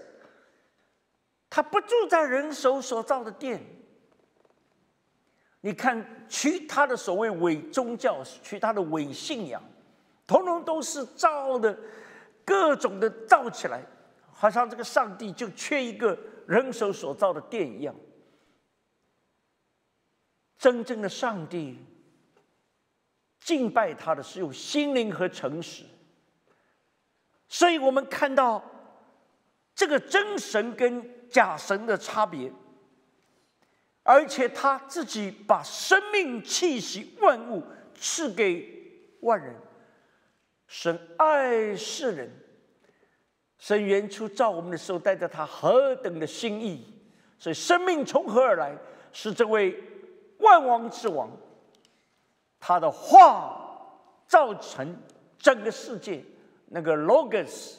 [1.49, 3.61] 他不住在人手所造的殿。”
[5.59, 9.61] 你看，其他的所谓伪宗教，其他的伪信仰，
[10.25, 11.77] 统统都是造的，
[12.45, 13.83] 各种的造起来，
[14.31, 16.17] 好像这个上帝就缺一个
[16.47, 17.93] 人手所造的殿一样。
[20.57, 21.77] 真正的上帝，
[23.41, 25.83] 敬拜他的是用心灵和诚实。
[27.49, 28.63] 所以我们看到
[29.75, 32.49] 这个真神跟假神的差别。
[34.03, 37.63] 而且他自己把生命气息万物
[37.93, 38.67] 赐给
[39.19, 39.55] 万人，
[40.65, 42.31] 神爱世人，
[43.59, 46.83] 神原初造我们的时候带着他何等的心意，
[47.37, 48.75] 所以生命从何而来？
[49.13, 49.77] 是这位
[50.39, 51.29] 万王之王，
[52.61, 53.59] 他的话
[54.27, 54.95] 造成
[55.39, 56.23] 整个世界，
[56.67, 57.77] 那个 logos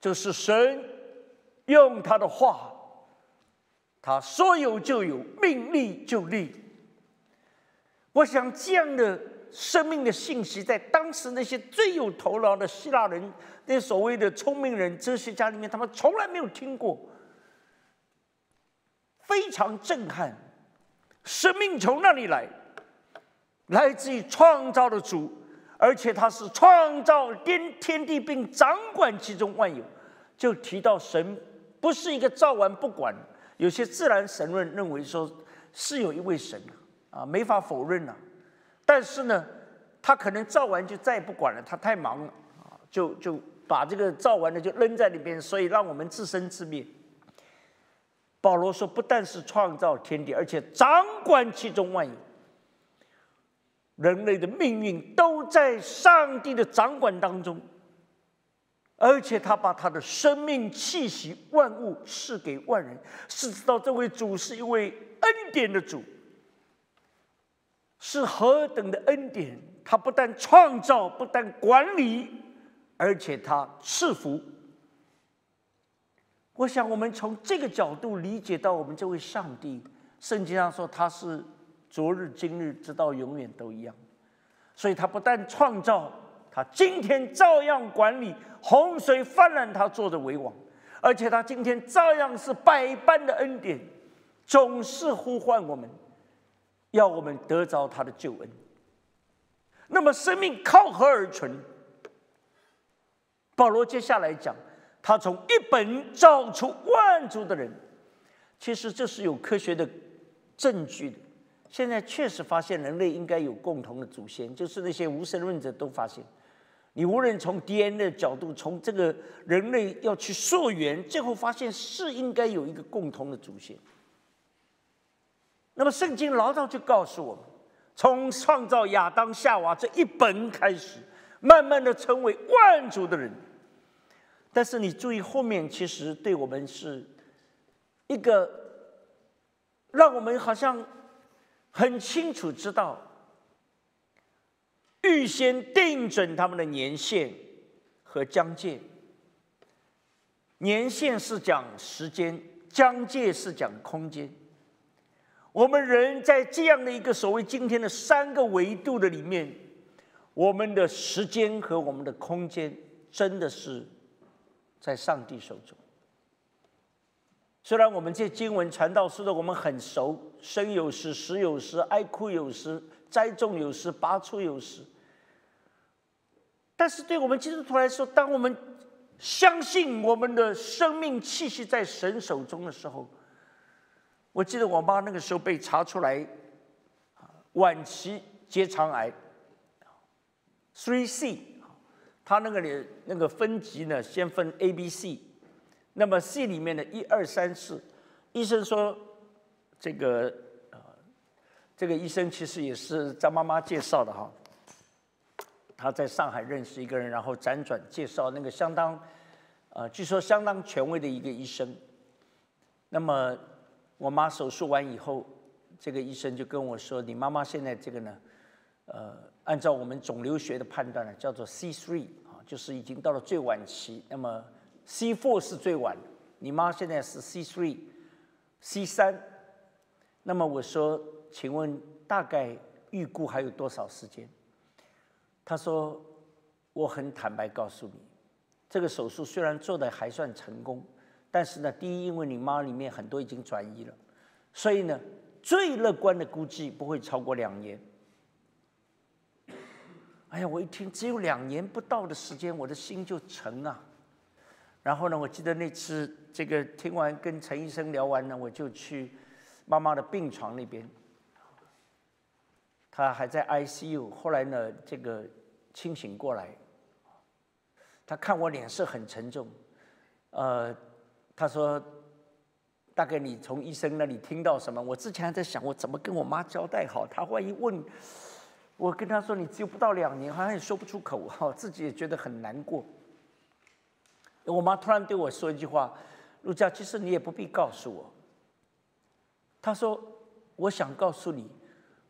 [0.00, 0.82] 就是神
[1.66, 2.72] 用他的话。
[4.00, 6.54] 他说有就有，命立就立。
[8.12, 9.20] 我想这样的
[9.52, 13.30] 生命的信息，在当时那些最有头脑的希腊人、
[13.66, 16.98] 那所谓的聪明人、哲学家里面，他们从来没有听过，
[19.24, 20.34] 非常震撼。
[21.24, 22.48] 生命从哪里来？
[23.68, 25.32] 来自于创造的主，
[25.78, 29.82] 而且他是创造天天地，并掌管其中万有。
[30.36, 31.36] 就提到神
[31.80, 33.14] 不是一个造完不管。
[33.56, 35.28] 有些自然神论认为说
[35.72, 36.60] 是有一位神
[37.10, 38.16] 啊，没法否认了。
[38.84, 39.44] 但是呢，
[40.00, 46.86] 他可能造完就再也不管了，他太忙了啊，就就把这个造完的就扔在里边，所以让我们自生自灭。
[48.40, 52.12] 保罗说，不但是创造天地，而且掌管其中万有，
[53.98, 57.60] 人类的命运都在上帝的掌管当中。
[59.00, 64.90] 而且他把他的生命气息万物赐给万人，是知道这位主是一位
[65.20, 66.02] 恩典的主，
[68.00, 69.56] 是何等的恩典！
[69.84, 72.28] 他不但创造，不但管理，
[72.96, 74.42] 而且他赐福。
[76.54, 79.80] 我想，我们从这个角度理解到我们这位上帝，
[80.18, 81.40] 圣经上说他是
[81.88, 83.94] 昨日、今日，直到永远都一样。
[84.74, 86.12] 所以，他不但创造。
[86.50, 90.52] 他今天照样管理洪水泛滥，他做的为王，
[91.00, 93.78] 而且他今天照样是百般的恩典，
[94.44, 95.88] 总是呼唤我们，
[96.90, 98.50] 要我们得着他的救恩。
[99.86, 101.62] 那么生命靠何而存？
[103.54, 104.56] 保罗接下来讲，
[105.00, 107.70] 他从一本造出万族的人，
[108.58, 109.88] 其实这是有科学的
[110.56, 111.18] 证据的。
[111.70, 116.24] 现在确实发现人类应该有共同的祖先，就是那些无神论者都发现。
[116.94, 119.14] 你无论从 DNA 的角度，从这个
[119.46, 123.76] 人类要去溯源，最后发现是应该有一个共同的祖先。
[125.74, 127.44] 那么圣经老早就告诉我们，
[127.94, 130.98] 从创造亚当夏娃这一本开始，
[131.38, 133.30] 慢慢的成为万族的人。
[134.52, 137.06] 但是你注意后面，其实对我们是
[138.08, 138.50] 一个
[139.92, 140.84] 让我们好像
[141.78, 143.00] 很清楚知道。
[145.02, 147.32] 预先定准他们的年限
[148.02, 148.80] 和疆界。
[150.58, 154.28] 年限是讲时间，疆界是讲空间。
[155.52, 159.54] 我们人在这样的一个所谓今天的三个维度的里面，
[160.34, 162.76] 我们的时间和我们的空间
[163.12, 163.86] 真的是
[164.80, 165.78] 在上帝手中。
[167.68, 172.82] 虽然我们这经文传道书的我们很熟，生有时，死有时，哀哭有时。
[173.10, 174.82] 栽种有时，拔出有时。
[176.76, 178.56] 但是对我们基督徒来说，当我们
[179.18, 183.06] 相信我们的生命气息在神手中的时候，
[184.32, 186.26] 我记得我妈那个时候被查出来
[187.52, 189.12] 晚期结肠癌
[190.74, 191.38] ，three C
[192.24, 195.20] 他那个里那个分级呢，先分 A、B、C，
[195.98, 197.82] 那么 C 里面的一二三四，
[198.30, 198.96] 医生说
[199.80, 200.32] 这个
[200.70, 200.78] 呃，
[201.76, 204.30] 这个医生其实也是张妈妈介绍的哈。
[205.76, 208.96] 他在上海认识一个人，然后辗转介绍那个相当，
[209.70, 211.74] 呃，据说相当权威的一个医生。
[212.88, 213.36] 那么
[213.96, 215.26] 我妈手术完以后，
[215.80, 218.16] 这个医生就跟我说：“你妈妈现在这个呢，
[218.86, 224.04] 呃，按照我们肿瘤学的判断呢，叫做 C 三啊，就是已经到了最晚期。
[224.08, 224.44] 那么
[224.90, 225.94] C four 是最晚，
[226.38, 229.22] 你妈现在是 C three，C 三。
[230.22, 230.98] 那么我说，
[231.30, 232.56] 请问大概
[232.88, 234.26] 预估还有多少时间？”
[235.44, 236.02] 他说
[236.72, 238.00] ：“我很坦白告诉你，
[238.70, 240.82] 这个手术虽然做的还算成功，
[241.30, 243.94] 但是呢，第一，因为你妈里面很多已经转移了，
[244.54, 244.98] 所以呢，
[245.42, 247.78] 最乐观的估计不会超过两年。”
[250.30, 253.84] 哎呀，我一听只有两年不到的时间，我的心就沉啊。
[254.82, 259.12] 然后呢，我记得那次这个听完跟陈医生聊完呢，我就去
[259.66, 260.88] 妈妈的病床那边，
[262.90, 264.10] 他还在 ICU。
[264.10, 265.24] 后来呢，这个。
[265.74, 266.48] 清醒过来，
[268.04, 269.46] 他看我脸色很沉重，
[270.30, 270.76] 呃，
[271.36, 271.80] 他说
[272.96, 277.06] ：“大概你从医生那里听到什么？”我之前还在想，我怎么跟我妈交代好？
[277.06, 277.84] 他万一问，
[278.76, 282.84] 我跟他说：“你只有不到两年，好像也说不出口，哈，自己也觉得很难过。”
[284.52, 285.92] 我妈突然对我说一句话
[286.42, 288.12] ：“陆佳，其实你也不必告诉我。”
[289.62, 290.00] 她说
[290.56, 291.50] ：“我想告诉你，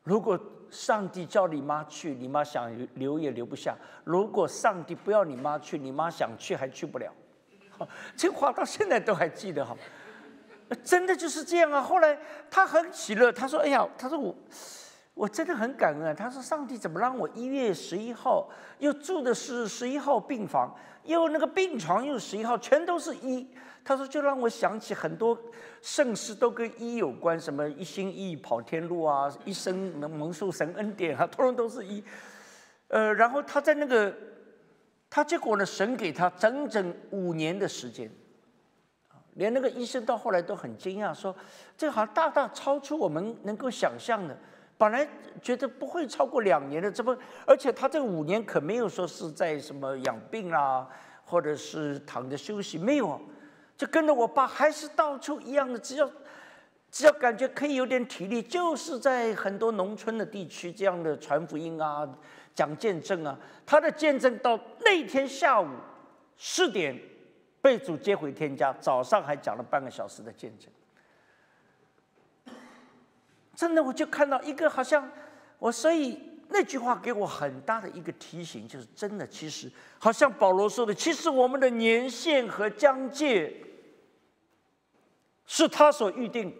[0.02, 0.38] 如果……”
[0.70, 3.72] 上帝叫你妈去，你妈想留也留不下；
[4.04, 7.10] 如果上帝不要你妈去，你妈想去还去不了。
[8.14, 9.74] 这话到现在都还记得哈，
[10.84, 11.80] 真的就是这样啊。
[11.80, 12.18] 后来
[12.50, 14.36] 她很喜乐，她说：“哎呀，她说我
[15.18, 18.48] 我真的很感恩。”他说：“上帝怎么让我一月十一号
[18.78, 23.44] 又住的是十一号病房，又那个病床又十一号，全都是一。”
[23.84, 25.36] 他说：“就让我想起很多
[25.82, 32.04] 盛世都跟一有关，什么一心一意跑天路啊，一生能蒙受神恩典啊，通通都是一。
[32.88, 34.14] 呃，然后他在那个，
[35.10, 38.10] 他结果呢，神给他整整五年的时间，
[39.34, 41.34] 连那个医生到后来都很惊讶，说
[41.76, 44.38] 这好像大大超出我们能够想象的。
[44.78, 45.06] 本来
[45.42, 47.14] 觉得不会超过两年的，这不，
[47.44, 50.88] 而且他这五年可没有说是在什么养病啦，
[51.26, 53.20] 或者是躺着休息，没有。”
[53.78, 56.10] 就跟着我爸，还是到处一样的，只要
[56.90, 62.08] 只要感觉可以有点体力，就是在很多农村的地区这样的传福音啊、
[62.52, 63.38] 讲见证啊。
[63.64, 65.68] 他的见证到那天下午
[66.36, 66.98] 四点
[67.60, 70.68] 被主接回天家，早上还讲了半个小时的见证。
[73.58, 75.10] 真的，我就看到一个好像
[75.58, 76.16] 我，所以
[76.48, 83.52] 那句话给我很大的一个提醒，就是真的，其实好像保罗说的，其实我们的年限和疆界。
[85.44, 86.54] 是他所预定，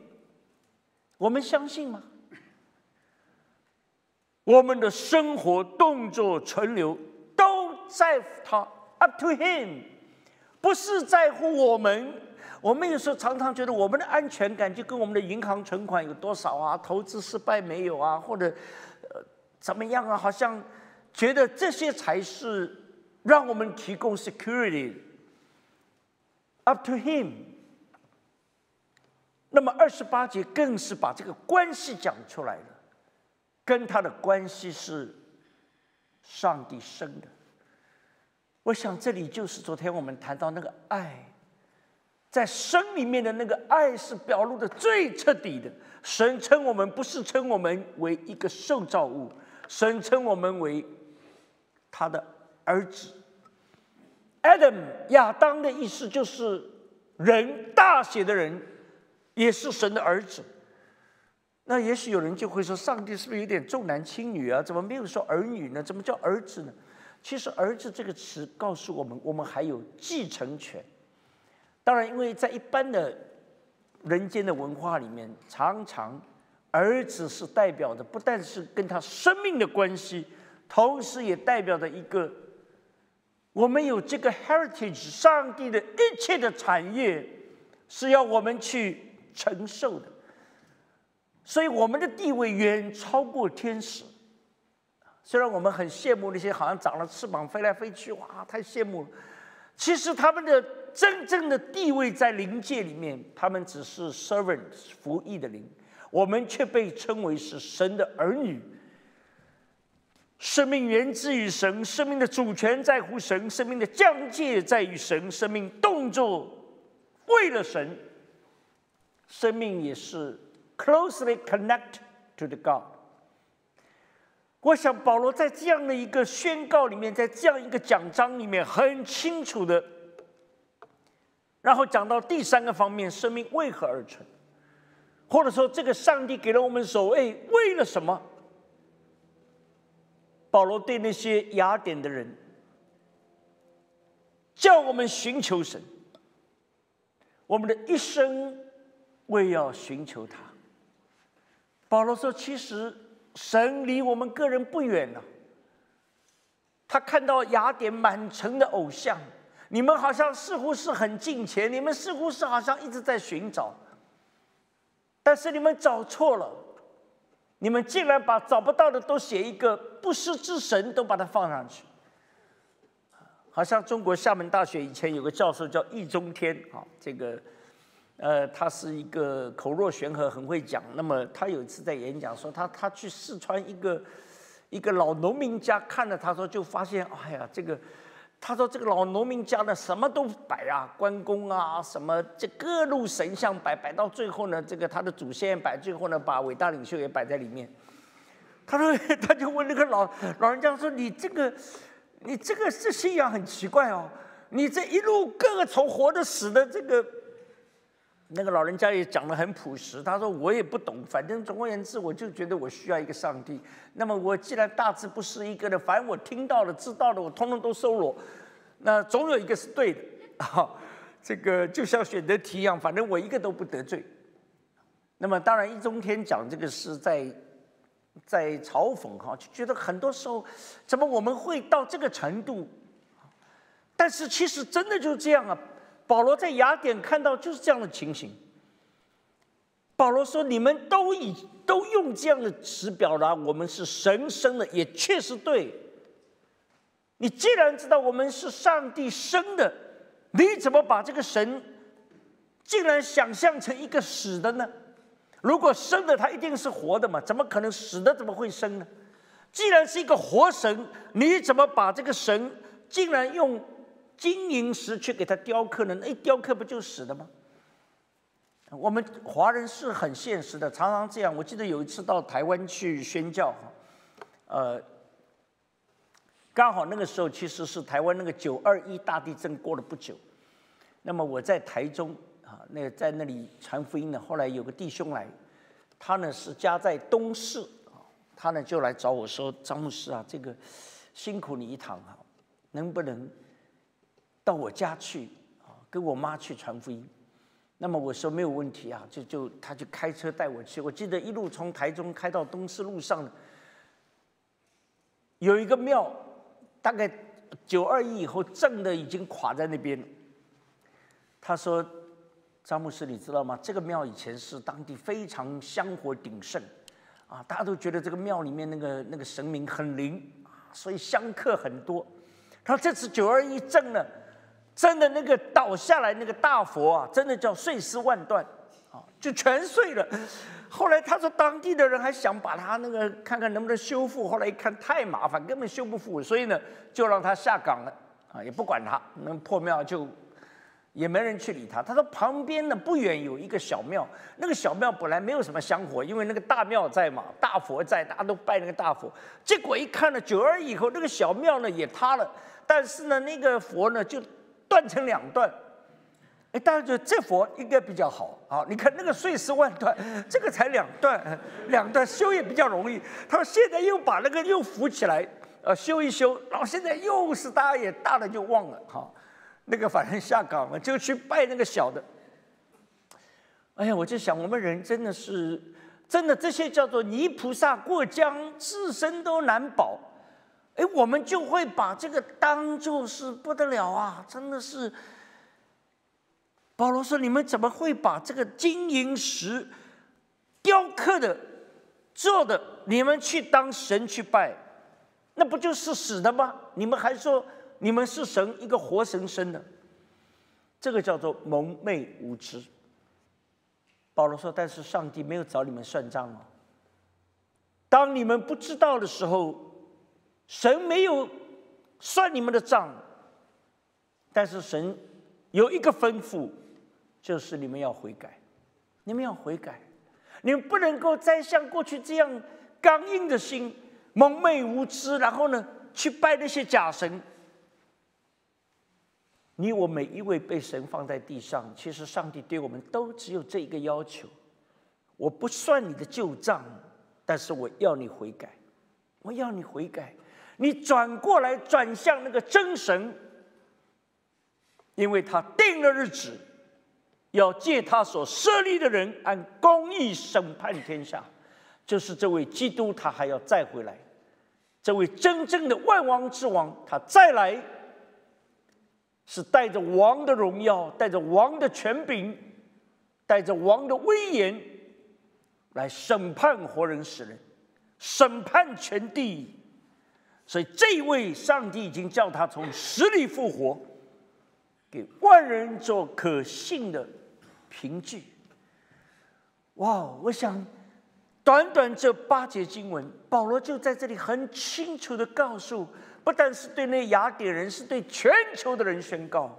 [1.19, 2.03] 我们相信吗？
[4.43, 6.99] 我们的生活、动作、存留
[7.37, 8.69] 都在乎他
[8.99, 9.83] ，up to him，
[10.61, 12.13] 不是在乎我们。
[12.61, 18.47] 我们有时候常常觉得我们的安全感就跟我们的银行存款有多少啊，投资失败没有啊，或者
[19.11, 19.25] 呃
[19.61, 20.63] 怎么样啊，好像
[21.13, 22.77] 觉得这些才是
[23.23, 24.95] 让我们提供 security。
[26.65, 27.33] up to him。
[29.51, 32.67] 那么二十八节更是把这个关系讲出来了，
[33.65, 35.15] 跟他的关系是
[36.23, 37.27] 上帝生的。
[38.63, 41.27] 我想这里就是昨天我们谈到那个爱，
[42.31, 45.71] 在生里面的那个爱是表露的最彻底的。
[46.03, 49.33] 神称我们不是称我们为一个受造物，
[49.67, 50.85] 神称我们为
[51.91, 52.25] 他的
[52.65, 53.13] 儿子。
[54.43, 54.75] Adam
[55.09, 56.63] 亚当的意思就是
[57.17, 58.61] 人大写的人。
[59.35, 60.43] 也是神的儿子，
[61.63, 64.61] 那也许有人就会说，上帝是不是有点重男轻女啊？
[64.61, 65.81] 怎么没有说儿女呢？
[65.81, 66.73] 怎么叫儿子呢？
[67.23, 70.85] 其实“儿子”这个词告诉我们，我们还有继承权。
[71.89, 73.17] 当然，因为在一般的
[74.05, 76.21] 人间的文化里面，常常
[76.71, 80.27] 儿子是代表的，不但是跟他生命的关系，
[80.69, 82.31] 同时也代表着一个
[83.55, 87.27] 我们有这个 heritage，上帝的一切的产业
[87.89, 89.07] 是要我们去。
[89.35, 90.07] 承受的，
[91.45, 94.05] 所以我们的地位远超过天使。
[95.23, 99.09] 虽然我们很羡慕那些好像长了翅膀飞来飞去，哇，太羡慕了。
[99.77, 100.61] 其实他们的
[100.95, 105.69] 真正的地位在灵界里面，他们只是 servants 服役的灵，
[106.11, 108.61] 我们却被称为是神的儿女。
[110.39, 116.57] 生命源自于神，生命的主权在乎神，生命的疆界在于神，生命动作
[117.27, 117.99] 为了神，
[119.27, 120.39] 生命也是
[120.77, 121.99] closely connect
[122.37, 122.85] to the God。
[124.61, 129.83] 我想保罗在这样的一个宣告里面，在这样一个讲章里面，很清楚的，
[131.69, 134.25] 然后讲到第三个方面，生命为何而成，
[135.29, 138.19] 或者说这个上帝给了我们所谓为了什么？
[140.51, 142.35] 保罗对那些雅典的人，
[144.55, 145.79] 叫我们寻求神，
[147.47, 148.59] 我们的一生
[149.27, 150.39] 为要寻求他。
[151.87, 152.97] 保罗说：“其实
[153.35, 155.23] 神离我们个人不远了。
[156.87, 159.19] 他看到雅典满城的偶像，
[159.69, 163.75] 你们好像似乎是很近前，你们似乎是好像一直在寻找，
[165.23, 166.51] 但是你们找错了。”
[167.61, 171.83] 你们竟然把找不到的都写一个不失之神，都把它放上去，
[173.51, 177.37] 好像中国厦门大学以前有个教授叫易中天啊，这个，
[178.19, 180.81] 呃，他是一个口若悬河，很会讲。
[180.95, 184.01] 那么他有一次在演讲说，他他去四川一个
[184.71, 187.77] 一个老农民家看了，他说就发现，哎呀，这个。
[188.41, 197.69] 他说：“这个老农民家呢，什么都摆啊，关公啊，什么这各路神像摆，摆到最后呢，这个他的祖先摆，最后呢，把伟大领袖也摆在里面。”
[198.65, 200.09] 他说：“他就问那个老
[200.39, 201.53] 老人家说：‘你这个，
[202.21, 204.09] 你这个这信仰很奇怪哦，
[204.51, 207.05] 你这一路各个从活的死的这个。’”
[208.31, 213.59] 那个老人家也讲得很朴实，他说：“我也不懂，反正总而言之，我就觉得我需要一个上帝。
[213.95, 218.15] 那么我既然大致不是一个的，反正我听到了、知道了，我通通都收罗。
[218.81, 220.01] 那总有一个是对的
[220.45, 220.69] 啊。
[221.23, 224.05] 这个就像选择题一样，反正我一个都不得罪。
[225.17, 227.27] 那么当然，易中天讲这个是在
[228.27, 230.45] 在嘲讽哈，就觉得很多时候
[230.87, 232.69] 怎么我们会到这个程度？
[233.97, 235.59] 但是其实真的就是这样啊。”
[236.09, 238.35] 保罗在雅典看到就是这样的情形。
[239.95, 241.35] 保罗说：“你们都以
[241.67, 245.75] 都用这样的词表达我们是神生的，也确实对。
[247.19, 249.71] 你既然知道我们是上帝生的，
[250.31, 251.63] 你怎么把这个神
[252.65, 254.67] 竟然想象成一个死的呢？
[255.43, 257.21] 如果生的，他一定是活的嘛？
[257.21, 258.15] 怎么可能死的？
[258.15, 258.87] 怎么会生呢？
[259.53, 262.51] 既然是一个活神，你怎么把这个神
[262.89, 263.61] 竟然用？”
[264.19, 265.95] 金银石去给他雕刻呢？
[265.95, 267.27] 那雕刻不就死了吗？
[268.71, 271.35] 我们华人是很现实的，常常这样。
[271.35, 273.55] 我记得有一次到台湾去宣教，
[274.47, 274.83] 呃，
[276.53, 280.15] 刚好那个时候其实是台湾那个九二一大地震过了不久。
[281.01, 282.15] 那么我在台中
[282.45, 284.21] 啊，那在那里传福音呢。
[284.21, 285.27] 后来有个弟兄来，
[285.99, 288.05] 他呢是家在东市啊，
[288.37, 290.55] 他呢就来找我说：“张牧师啊，这个
[291.15, 292.19] 辛苦你一趟啊，
[292.73, 293.31] 能不能？”
[294.49, 295.29] 到我家去
[295.63, 297.07] 啊，跟我妈去传福音。
[297.77, 300.81] 那么我说没有问题啊，就就他就开车带我去。
[300.81, 303.31] 我记得一路从台中开到东市路上，
[305.39, 306.11] 有一个庙，
[306.81, 307.13] 大概
[307.67, 310.03] 九二一以后震的已经垮在那边。
[311.43, 311.87] 他说
[312.65, 313.59] ：“张牧师，你知道吗？
[313.63, 316.63] 这个庙以前是当地非常香火鼎盛
[317.27, 322.07] 啊，大家都觉得这个庙里面那个那个神明很灵啊，所以香客很多。
[322.65, 324.07] 他这次九二一震了。”
[324.79, 328.45] 真的那个倒下来那个大佛啊，真的叫碎尸万段，
[328.93, 330.07] 啊，就全碎了。
[330.69, 336.57] 后来他说，当地的人还想把它那个看看能不能修复，后来一看太麻烦，根本修不复，所以呢，
[336.93, 337.93] 就让他下岗了，
[338.33, 340.07] 啊，也不管他，那破庙就
[340.93, 341.83] 也没人去理他。
[341.83, 344.07] 他说旁边呢不远有一个小庙，
[344.37, 349.13] 那个小庙本来没有什么香火，因为那个大庙在嘛，大佛在，大家都拜那个大佛。
[349.43, 352.31] 结果一看呢，九二以后那个小庙呢也塌了，
[352.65, 354.23] 但是呢那个佛呢就。
[354.69, 355.53] 断成两段，
[356.53, 358.65] 哎，大家觉得这佛应该比较好啊？
[358.69, 359.97] 你看那个碎尸万段，
[360.29, 361.39] 这个才两段，
[361.69, 363.01] 两段修也比较容易。
[363.29, 365.27] 他说现在又把那个又扶起来，
[365.63, 369.11] 呃，修一修，然后现在又是大家也大的就忘了哈，
[369.65, 372.03] 那个反正下岗了，就去拜那个小的。
[373.75, 375.63] 哎呀，我就想我们人真的是，
[376.09, 379.99] 真的这些叫做泥菩萨过江，自身都难保。
[380.79, 384.25] 哎，我们就会把这个当做是不得了啊！
[384.29, 384.93] 真的是，
[386.77, 389.69] 保罗说：“你们怎么会把这个金银石
[390.63, 391.37] 雕刻的
[392.15, 394.57] 做的，你们去当神去拜，
[395.35, 396.55] 那不就是死的吗？
[396.75, 397.45] 你们还说
[397.81, 399.61] 你们是神，一个活生生的，
[400.81, 402.63] 这个叫做蒙昧无知。”
[404.15, 406.39] 保罗说：“但是上帝没有找你们算账哦。
[407.89, 409.65] 当你们不知道的时候。”
[410.49, 411.29] 神没有
[412.01, 412.93] 算你们的账，
[414.33, 414.99] 但是神
[415.53, 416.51] 有一个吩咐，
[417.23, 418.41] 就是你们要悔改，
[419.05, 419.81] 你们要悔改，
[420.43, 422.43] 你们不能够再像过去这样
[422.81, 423.77] 刚硬的心、
[424.15, 427.21] 蒙昧无知，然后呢去拜那些假神。
[429.57, 434.29] 你我每一位被神放在地上，其实上帝对我们都只有这一个要求：
[435.17, 436.65] 我不算你的旧账，
[437.27, 438.57] 但是我要你悔改，
[439.19, 440.15] 我要你悔改，
[440.59, 443.13] 你转过来转向那个真神，
[444.95, 446.39] 因为他定了日子，
[447.31, 451.25] 要借他所设立的人按公义审判天下，
[451.87, 453.99] 就是这位基督，他还要再回来，
[454.83, 457.61] 这位真正的万王之王，他再来。
[459.31, 462.35] 是带着王的荣耀，带着王的权柄，
[463.27, 464.59] 带着王的威严，
[465.75, 467.39] 来审判活人死人，
[467.99, 469.58] 审判全地。
[470.49, 473.79] 所以这位上帝已经叫他从死里复活，
[474.91, 477.07] 给万人做可信的
[477.69, 478.25] 凭据。
[479.75, 480.11] 哇！
[480.23, 480.67] 我想，
[481.45, 485.87] 短短这八节经文，保罗就在这里很清楚的告诉。
[486.25, 489.55] 不但是对那雅典人，是对全球的人宣告：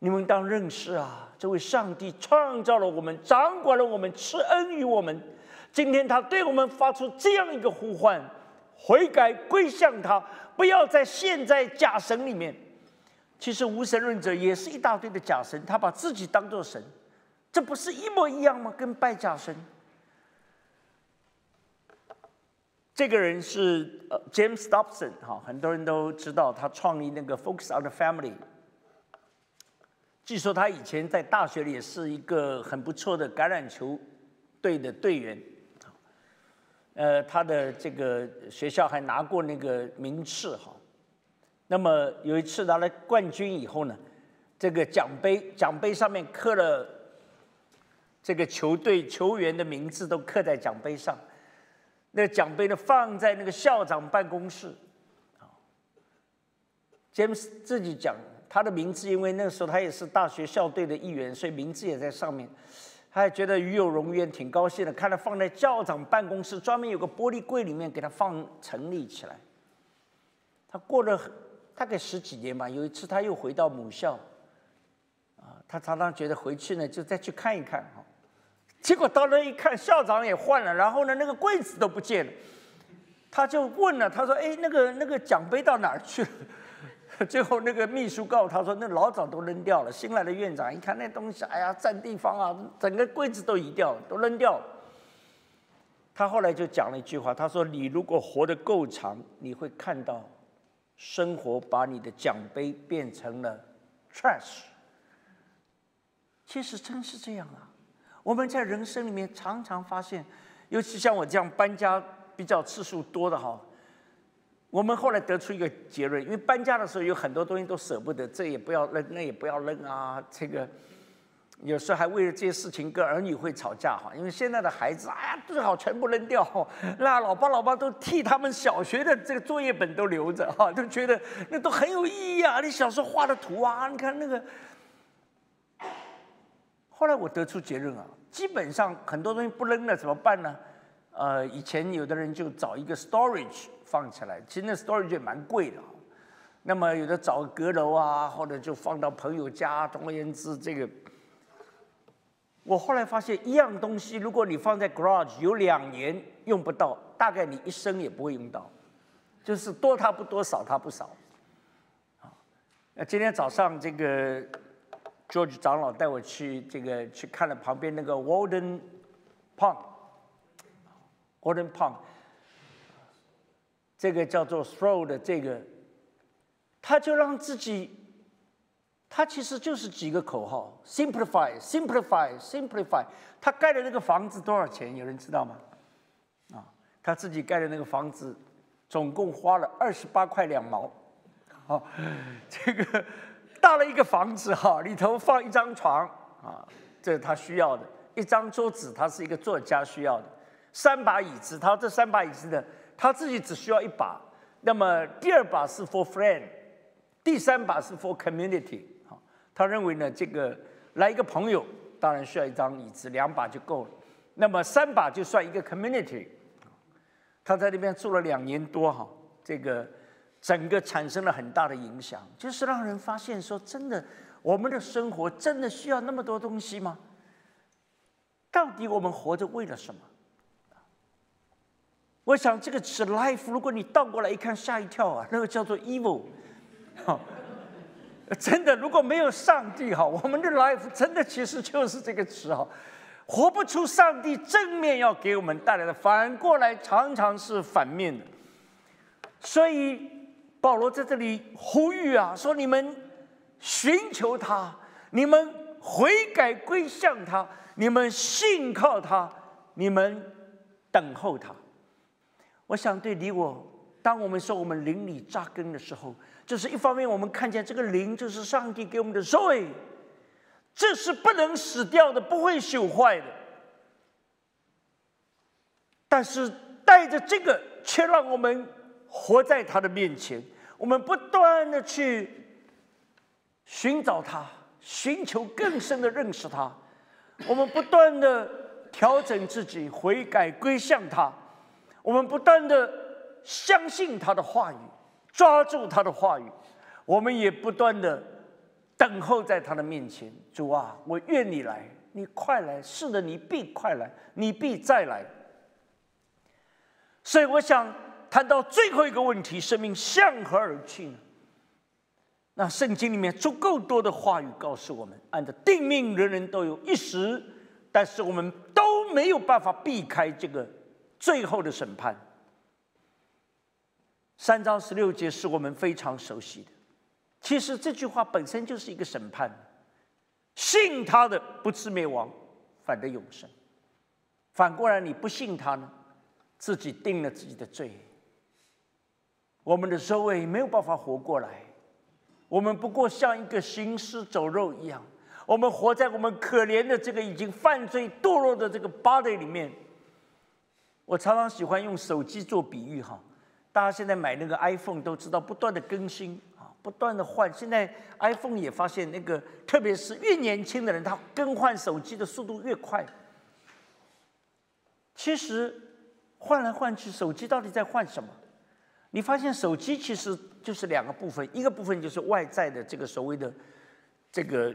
[0.00, 5.22] 你们当认识啊，这位上帝创造了我们，掌管了我们，赐恩于我们。
[5.72, 8.20] 今天他对我们发出这样一个呼唤：
[8.76, 10.18] 悔改归向他，
[10.56, 12.54] 不要在现在假神里面。
[13.38, 16.82] 其实无神论者也是一大堆的假神，他把自己当做神，
[17.52, 18.72] 这不是一模一样吗？
[18.76, 19.54] 跟拜假神。
[22.94, 28.32] 这个人是呃 James Dobson 哈，很多人都知道他创立那个 Focus on the Family。
[30.24, 33.98] 据说他以前在大学里也是一个很不错的橄榄球
[34.62, 35.42] 队的队员，
[36.94, 40.74] 呃，他的这个学校还拿过那个名次哈。
[41.66, 43.96] 那么有一次拿了冠军以后呢，
[44.58, 46.88] 这个奖杯奖杯上面刻了
[48.22, 51.18] 这个球队球员的名字，都刻在奖杯上。
[52.12, 54.72] 那奖杯呢，放在那个校长办公室。
[57.12, 58.14] ，James 自己讲
[58.48, 62.48] 他的名字，因为那时候他也是大学校队的一员，所以名字也在上面。
[63.14, 64.92] 他还觉得与有荣焉，挺高兴的。
[64.92, 69.38] 看他放在校长办公室，专门有个玻璃柜里面给他放陈立起来。
[70.66, 71.16] 他过了
[71.76, 74.18] 大概十几年吧，有一次他又回到母校，
[75.36, 78.02] 啊，他常常觉得回去呢就再去看一看哈。
[78.80, 82.32] 结果到那一看，校长也换了，然后呢，那个柜子都不见了。
[83.30, 86.28] 他就问了，他说：“哎，那个那个奖杯到哪儿去了？”
[87.28, 94.64] 最后那个秘书告诉他说：“那老早都扔掉了。”新来的院长一看那东西，哎呀，占地方啊，整个柜子都移掉了，都扔掉了。
[96.14, 100.22] 他后来就讲了一句话，他说：“你如果活得够长，你会看到
[100.96, 103.58] 生活把你的奖杯变成了
[104.12, 104.62] trash。”
[106.46, 107.70] 其实真是这样啊。
[108.22, 110.24] 我们在人生里面常常发现，
[110.68, 112.02] 尤其像我这样搬家
[112.36, 113.60] 比较次数多的哈，
[114.74, 120.20] 我们后来得出一个结论：因为搬家的时候有很多东西都舍不得，这也不要扔，那也不要扔啊。
[120.28, 120.68] 这个
[121.62, 124.10] 有时候还为了这些事情跟儿女会吵架哈。
[124.16, 126.44] 因为现在的孩子，哎呀，最好全部扔掉，
[126.98, 132.60] 那老爸老妈都替他们小学的这个作业本都留着哈，都觉得那都很有意义啊。
[132.60, 134.42] 你小时候画的图啊，你看那个。
[136.90, 140.52] 后来我得出结论啊，基本上很多东西不扔了怎么办呢？
[141.14, 145.78] 呃，以前有的人就找一个 storage 放起来，其实那 storage 也蛮贵的。
[146.62, 149.88] 那么有的找阁楼啊，或者就放到朋友家。
[149.88, 150.88] 总而言之，这个
[152.62, 158.70] 我后来发现，一样东西如果你放在 garage 有两年用不到，大概你一生也不会用到，
[159.42, 161.10] 就是多它不多，少它不少。
[162.94, 164.42] 那今天早上这个。
[165.26, 168.78] George 长老带我去这个去看了旁边那个 Walden
[171.44, 171.94] Pond，Walden Pond，
[173.98, 175.60] 这个叫做 Throw 的这个，
[176.80, 177.94] 他就让自己，
[179.08, 183.04] 他其实就是几个口号：Simplify，Simplify，Simplify。
[183.40, 184.96] 他盖的那个房子多少钱？
[184.96, 185.56] 有人知道吗？
[186.54, 186.64] 啊，
[187.02, 188.34] 他自己盖的那个房子，
[188.88, 190.90] 总共花了二十八块两毛。
[191.66, 191.86] 好，
[192.48, 193.04] 这个。
[193.60, 196.06] 大了一个房子哈，里头放一张床
[196.42, 196.68] 啊，
[197.00, 197.82] 这是他需要的；
[198.14, 200.24] 一张桌子，他是一个作家需要的；
[200.74, 202.62] 三把椅子，他这三把椅子呢，
[202.96, 204.20] 他自己只需要一把。
[204.60, 206.42] 那么第二把是 for friend，
[207.22, 208.82] 第三把是 for community。
[209.08, 209.22] 好，
[209.54, 210.58] 他认为呢，这个
[210.94, 211.64] 来一个朋友，
[212.00, 213.90] 当然需要一张椅子，两把就够了。
[214.34, 216.26] 那么三把就算一个 community。
[217.44, 219.06] 他在那边住了两年多哈，
[219.44, 219.88] 这个
[220.40, 224.04] 整个产生了很大的影响，就是让人发现说，真的，
[224.42, 226.98] 我们的生活真的需要那么多东西吗？
[228.50, 230.00] 到底我们活着为了什么？
[232.24, 236.22] 我想这个词 “life”，如果你倒过来一看，吓一跳啊， 那个叫做 “evil”。
[238.38, 242.66] 真的，如果没有上帝哈，我们的 “life” 真的其实就是这个词哈，
[243.26, 248.24] 活不出上帝正面要给我们带来的，反过来常常是反面的。
[249.40, 250.10] 所以
[250.62, 252.96] 保罗在这里呼吁啊，说你们
[253.60, 254.74] 寻求他，
[255.10, 259.30] 你们悔改归向他，你们信靠他，
[259.74, 260.32] 你们
[260.90, 261.54] 等候他。
[262.66, 263.64] 我想对你我，
[264.02, 266.14] 当我们说我们灵里扎根的时候，
[266.46, 269.66] 就是一方面我们看见这个灵就是上帝给我们的智慧，
[270.74, 273.26] 这是不能死掉的，不会朽坏的。
[276.08, 276.50] 但是
[276.84, 278.66] 带着这个，却让我们
[279.08, 280.42] 活在他的面前，
[280.78, 282.30] 我们不断的去
[283.64, 284.46] 寻找他，
[284.80, 286.72] 寻求更深的认识他，
[287.46, 288.48] 我们不断的
[288.90, 291.32] 调整自己，悔改归向他。
[292.04, 292.92] 我们不断的
[293.42, 294.76] 相信他的话语，
[295.32, 296.44] 抓住他的话语，
[297.06, 298.22] 我们也不断的
[298.94, 300.30] 等候在他的面前。
[300.52, 302.82] 主啊，我愿你来，你快来！
[302.82, 305.24] 是的，你必快来，你必再来。
[307.22, 307.90] 所以，我想
[308.28, 311.18] 谈到最后一个问题：生命向何而去呢？
[312.52, 317.42] 那圣经里面足够多的话语告诉我们：按照定命，人人都有一时，
[317.90, 320.68] 但是我们都没有办法避开这个。
[321.24, 322.14] 最后的审判，
[324.36, 326.68] 三章十六节是我们非常熟悉的。
[327.40, 329.50] 其实这句话本身就是一个审判：
[330.54, 332.30] 信他的不至灭亡，
[332.82, 333.48] 反得永生；
[334.52, 335.90] 反过来你不信他呢，
[336.58, 337.98] 自己定了自己的罪。
[339.62, 341.64] 我们的周围没有办法活过来，
[342.50, 345.02] 我们不过像一个行尸走肉一样，
[345.46, 349.72] 我们活在我们可怜的这个已经犯罪堕落的这个 body 里面。
[351.06, 353.20] 我常常喜欢用手机做比喻哈，
[353.70, 357.52] 大家现在买那个 iPhone 都知道，不断的更新啊，不断的换。
[357.52, 363.04] 现在 iPhone 也发现那个，特别是越年轻的人，他更换手机的速度越快。
[365.14, 365.78] 其实
[366.38, 368.30] 换来换去，手机到底在换什么？
[369.10, 373.52] 你发现手机其实就是两个部分，一个部分就是外在的这个所谓的
[374.32, 374.74] 这个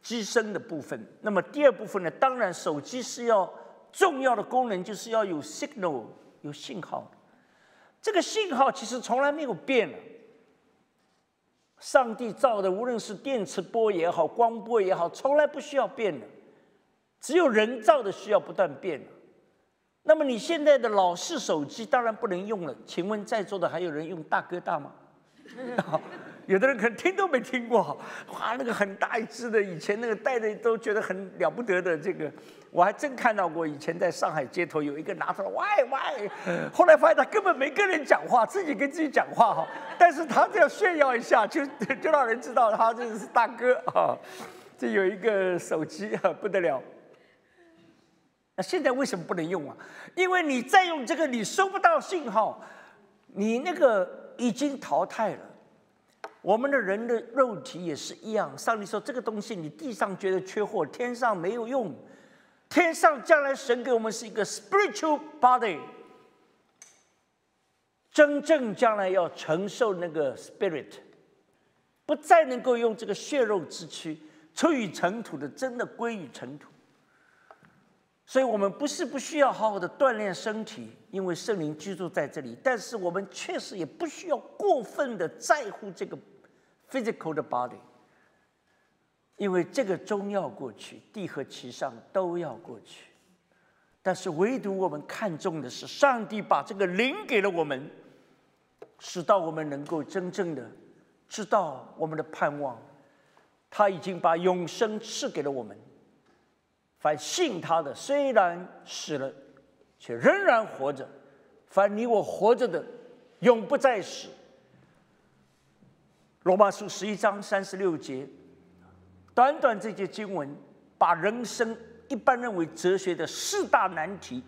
[0.00, 3.52] 机身的部分，那么第二部分呢，当然手机是要。
[3.92, 6.04] 重要的功能就是要有 signal，
[6.42, 7.10] 有信号。
[8.00, 9.90] 这个信号其实从来没有变。
[11.78, 16.26] 上帝造的，无论是电磁波也好，光波也好，从来不需要变的。
[17.20, 19.00] 只有人造的需要不断变。
[20.02, 22.76] 那么你现在的老式手机当然不能用了。
[22.84, 24.92] 请问在座的还有人用大哥大吗？
[26.46, 27.98] 有的人可能听都没听过，
[28.32, 31.96] 哇，那个很大一只的，以前那个戴的都觉得很了不得的。
[31.96, 32.30] 这个
[32.70, 39.66] 我还真看到过，以前在上海街头有一个拿出来，喂喂，后来发现他根本没跟人讲话，自己跟自己讲话哈。
[39.98, 41.66] 但是他这样炫耀一下，就
[42.00, 44.16] 就让人知道他这是大哥啊。
[44.78, 46.80] 这有一个手机啊，不得了。
[48.54, 49.76] 那现在为什么不能用啊？
[50.14, 52.62] 因为你再用这个，你收不到信号，
[53.26, 55.38] 你那个已经淘汰了。
[56.40, 58.56] 我们的人的肉体也是一样。
[58.56, 61.92] 上帝说：“这个东西你地上觉得缺货，天上没有用。
[62.70, 65.78] 天上将来神给我们是一个 spiritual body，
[68.10, 70.94] 真正将来要承受那个 spirit，
[72.06, 74.18] 不再能够用这个血肉之躯
[74.54, 76.70] 出于尘土的，真的归于尘土。
[78.24, 82.56] 所以，我们不是不需要好好的锻炼身体，因为圣灵居住在这里。
[82.62, 86.16] 但是，我们确实也不需要过分的在乎这个。”
[86.90, 87.78] physical 的 body，
[89.40, 93.06] 因为这个终要过去，地和其上都要过去，
[94.02, 97.90] 但是唯独我们看重的是，上帝把这个灵给了我们，
[98.98, 100.70] 使到我们能够真正的
[101.26, 102.78] 知道我们的盼望，
[103.70, 105.74] 他已经把永生赐给了我们。
[106.98, 109.32] 凡信他的，虽然死了，
[109.98, 111.06] 却仍然活着；
[111.66, 112.84] 凡你我活着的，
[113.38, 114.28] 永不再死。
[116.42, 118.28] 罗马书十一章三十六节，
[119.34, 120.54] 短短这节经文，
[120.98, 121.76] 把人生
[122.08, 124.42] 一般认为哲学的四大难题，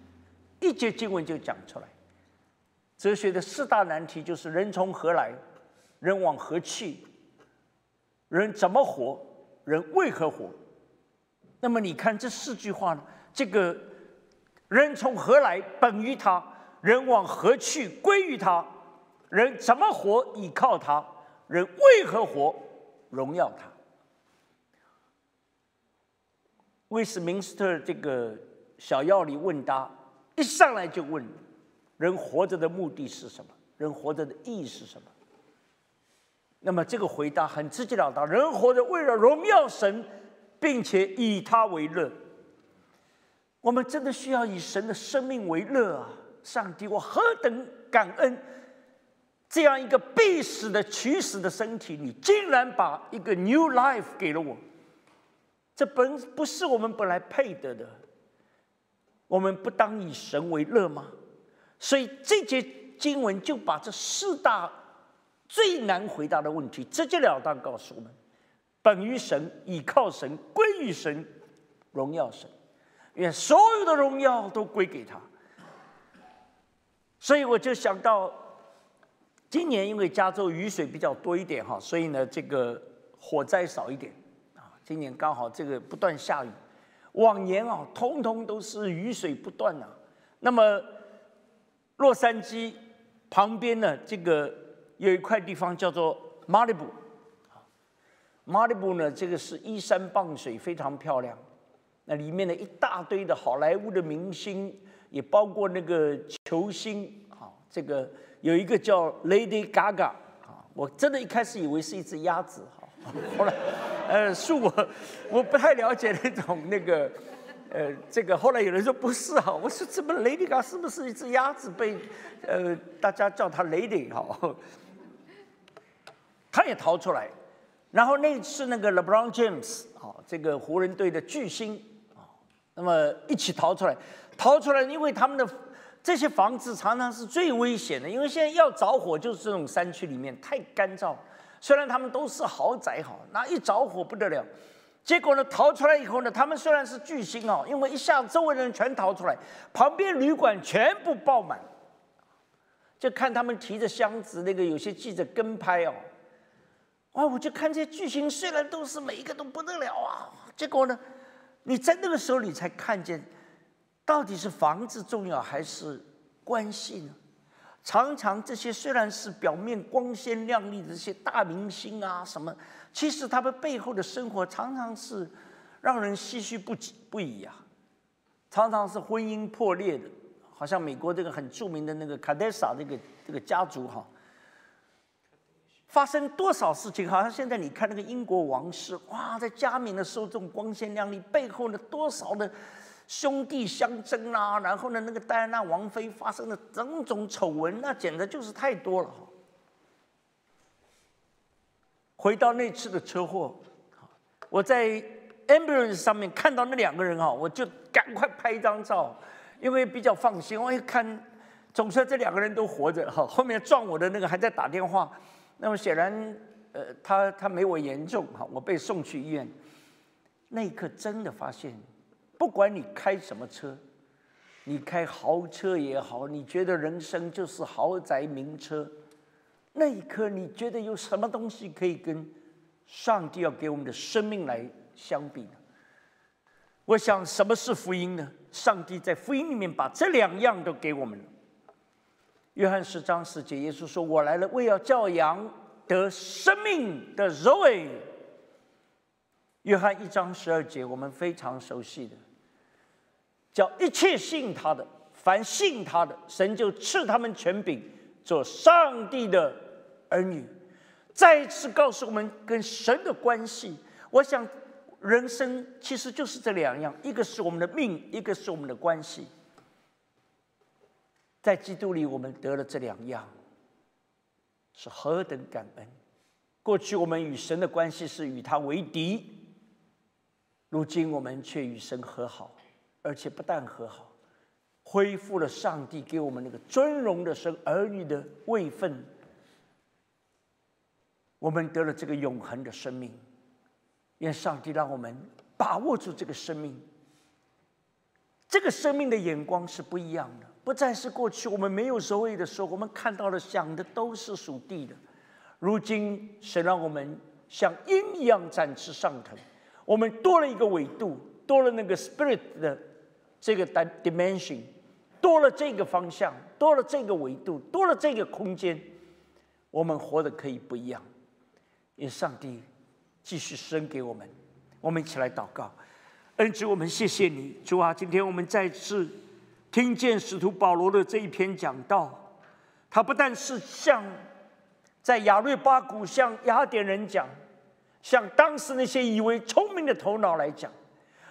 [0.61, 1.87] 一节经文就讲出来。
[2.99, 5.33] 哲学的四大难题就是人从何来，
[5.99, 6.99] 人往何去，
[8.29, 9.21] 人怎么活，
[9.65, 10.51] 人为何活。
[11.61, 13.03] 那么你看这四句话呢？
[13.33, 13.77] 这个
[14.69, 16.43] 人从何来，本于他；
[16.83, 18.65] 人往何去，归于他。
[19.31, 21.03] 人怎么活依靠他？
[21.47, 22.55] 人为何活
[23.09, 23.72] 荣耀他？
[26.93, 28.37] 威斯敏斯特这个
[28.77, 29.91] 小要理问答
[30.37, 31.27] 一上来就问：
[31.97, 33.51] 人活着的目的是什么？
[33.79, 35.09] 人活着的意义是什么？
[36.61, 40.05] 那么这个回答很直截了当：人活着为了荣耀神，
[40.61, 42.13] 并且以他为乐。
[43.63, 46.11] 我们真的需要以神的生命为乐啊！
[46.43, 48.37] 上帝，我何等感恩！
[49.49, 54.55] 这样一个必死的、取死的身体，你竟然把一个 new life 给了我。
[55.75, 57.89] 这本不是我们本来配得的。
[59.27, 61.11] 我们不当以神为乐吗？
[61.79, 62.63] 所以这节
[62.99, 64.71] 经文就把这四大
[65.49, 68.15] 最难回答的问题直截了当告诉我们：
[68.83, 71.27] 本于神，倚靠神，归于神，
[71.93, 72.49] 荣耀神，
[73.15, 75.19] 愿所有的荣耀都归给他。
[77.19, 78.33] 所以我就想到，
[79.49, 82.81] 今年因为加州雨水比较多一点哈，所以呢这个
[83.19, 84.15] 火灾少一点。
[84.93, 86.51] 今年刚好这个不断下雨。
[87.13, 89.87] 往年啊，通通都是雨水不断呐。
[90.41, 90.83] 那么，
[91.97, 92.75] 洛杉矶
[93.31, 94.53] 旁边呢，这个
[94.99, 96.85] 有一块地方叫做马里布，
[98.45, 101.39] 马里布呢，这个是依山傍水，非常漂亮。
[102.05, 104.79] 那里面的，一大堆的好莱坞的明星，
[105.09, 107.49] 也包括那个球星啊。
[107.71, 108.11] 这个
[108.43, 110.09] 有一个叫 Lady Gaga
[110.43, 112.82] 啊，我真的一开始以为是一只鸭子哈。
[113.37, 113.53] 后来，
[114.09, 114.73] 呃，是我，
[115.29, 117.11] 我不太了解那种那个，
[117.71, 121.97] 呃，这个后来有人说不是啊，我说怎么雷迪嘎是不是一只鸭子被，
[122.47, 124.55] 呃，大家叫他雷迪哈，
[126.51, 127.29] 他也逃出来，
[127.91, 131.75] 然后那次那个 LeBron James 啊，这个湖人队的巨星
[132.15, 132.23] 啊，
[132.75, 133.97] 那么一起逃出来，
[134.39, 135.47] 逃出来，因为他们的
[136.03, 141.15] 这些房子常常是最危险的，因为现在要着火就是这种山区里面太干燥。
[141.63, 144.45] 虽然他们都是豪宅哈，那一着火不得了。
[145.05, 149.37] 结果呢，逃出来以后呢，他们虽然是巨星哦，因为一下周围的人全逃出来，
[149.73, 151.61] 旁边旅馆全部爆满，
[152.99, 155.95] 就看他们提着箱子，那个有些记者跟拍哦。
[157.13, 160.99] 哇，我就看这些巨星，虽然都是每一个都不得了啊，结果呢，
[161.63, 163.25] 你在那个时候你才看见，
[164.05, 166.05] 到底是房子重要还是
[166.43, 167.15] 关系呢？
[167.85, 172.55] 常常这些虽然是表面光鲜亮丽的这些大明星啊，什么，
[172.93, 175.29] 其实他们背后的生活常常是
[175.81, 177.57] 让人唏嘘不已不已啊。
[178.51, 180.05] 常常是婚姻破裂的，
[180.55, 184.07] 好像美国这个很著名的那个卡戴莎这个这个家族哈，
[185.89, 187.09] 发生多少事情？
[187.09, 192.49] 好像现在你看那个英国王室，哇，在加冕的时候这种光鲜亮丽，背后呢多少的。
[193.07, 199.11] 兄弟相争啊，然后呢，那个戴安娜王妃发生的种种丑闻，那简直就是太多了。
[202.17, 203.55] 回到那次的车祸，
[204.49, 205.03] 我在
[205.49, 209.15] ambulance 上面看到那两个人哈，我就赶快拍一张照，
[209.61, 210.61] 因为比较放心。
[210.61, 211.21] 我一看，
[211.75, 213.27] 总算这两个人都活着哈。
[213.27, 215.11] 后面撞我的那个还在打电话，
[215.59, 216.37] 那么显然，
[216.71, 219.47] 呃，他他没我严重哈，我被送去医院。
[220.49, 221.77] 那一刻真的发现。
[222.43, 223.79] 不管你开什么车，
[224.65, 228.91] 你开豪车也好，你觉得人生就是豪宅名车，
[229.73, 232.29] 那一刻你觉得有什么东西可以跟
[232.85, 235.51] 上帝要给我们的生命来相比呢？
[236.85, 238.29] 我想，什么是福音呢？
[238.51, 241.25] 上帝在福音里面把这两样都给我们了。
[242.55, 245.49] 约翰十章十节，耶稣说：“我来了，为要教养
[245.87, 247.89] 得生命的肉味。”
[249.63, 252.17] 约翰一章十二节，我们非常熟悉的。
[253.53, 257.83] 叫一切信他的，凡信他的，神就赐他们权柄，
[258.25, 259.55] 做上帝的
[260.09, 260.45] 儿女。
[261.13, 263.77] 再一次告诉我们跟神的关系。
[264.11, 264.47] 我想，
[265.01, 269.27] 人生其实就是这两样：一个是我们的命，一个是我们的关系。
[271.43, 273.29] 在基督里，我们得了这两样，
[274.73, 275.87] 是何等感恩！
[276.63, 279.27] 过去我们与神的关系是与他为敌，
[280.71, 282.55] 如今我们却与神和好。
[283.03, 284.13] 而且不但和好，
[284.85, 289.05] 恢复了上帝给我们那个尊荣的生儿女的位分，
[291.39, 293.13] 我们得了这个永恒的生命。
[294.19, 295.17] 愿上帝让我们
[295.57, 296.81] 把握住这个生命。
[298.49, 304.95] 这个生命的眼光是不一样的，不再是过去我们没有所谓的时候，我们看到的、想的都是属地的。
[305.59, 307.19] 如今神让我们
[307.49, 309.37] 像鹰一样展翅上腾，
[309.85, 311.19] 我们多了一个纬度，
[311.49, 312.79] 多了那个 spirit 的。
[313.43, 313.67] 这个
[314.05, 314.61] dimension
[315.21, 318.81] 多了这个方向，多了这个维度，多了这个空间，
[319.73, 321.03] 我们活的可以不一样。
[321.97, 322.63] 愿上帝
[323.25, 324.29] 继续生给我们。
[324.81, 325.73] 我们一起来祷告，
[326.37, 327.93] 恩主，我们谢谢你，主啊！
[327.93, 329.09] 今天我们再次
[329.73, 332.37] 听见使徒保罗的这一篇讲道，
[332.89, 334.05] 他不但是向
[335.03, 337.29] 在亚瑞巴谷向雅典人讲，
[338.03, 340.71] 向当时那些以为聪明的头脑来讲，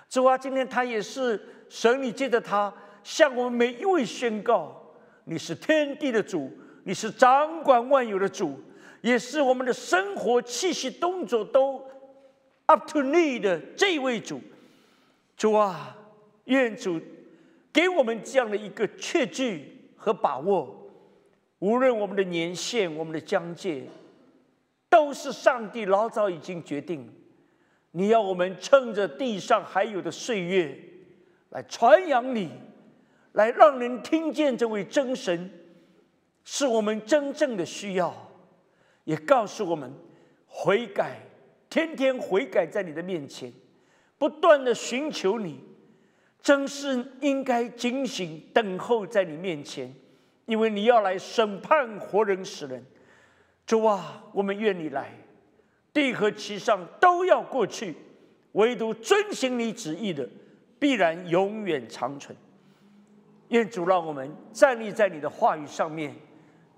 [0.10, 0.38] 主啊！
[0.38, 2.72] 今天他也是神，你借着他
[3.02, 4.76] 向我们每一位宣告：
[5.24, 6.52] 你是天地的主，
[6.84, 8.60] 你是掌管万有的主，
[9.00, 11.82] 也是我们的生活气息动作都。
[12.66, 14.42] Up to me 的这位主，
[15.38, 15.96] 主啊，
[16.44, 17.00] 愿主
[17.72, 20.92] 给我们这样的一个确据和把握。
[21.60, 23.86] 无论我们的年限、我们的疆界，
[24.90, 27.10] 都是上帝老早已经决定。
[27.92, 30.78] 你要我们趁着地上还有的岁月，
[31.52, 32.50] 来传扬你，
[33.34, 35.50] 来让人听见这位真神，
[36.44, 38.14] 是我们真正的需要，
[39.06, 39.94] 也告诉我们
[40.48, 41.20] 悔改。
[41.70, 43.50] 天天悔改在你的面前，
[44.18, 45.64] 不断的寻求你，
[46.42, 49.94] 真是应该警醒等候在你面前，
[50.48, 52.86] 因为你要来审判活人死人。
[53.66, 55.18] 主啊，我们愿你来，
[55.94, 57.96] 地和其上都要过去，
[58.52, 60.28] 唯独遵行你旨意的，
[60.82, 62.36] 必然永远长存。
[63.50, 66.16] 愿主让我们站立在你的话语上面，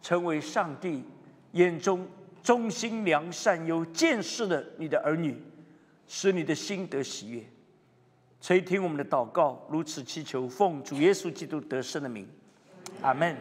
[0.02, 1.06] 成为上帝
[1.54, 2.06] 眼中。
[2.44, 5.42] 忠心良善又见识的你的儿女，
[6.10, 7.42] 使你的心得喜悦，
[8.42, 12.28] 垂听我们的祷告，如此祈求，奉主耶稣基督得胜的名，
[13.02, 13.38] 阿门。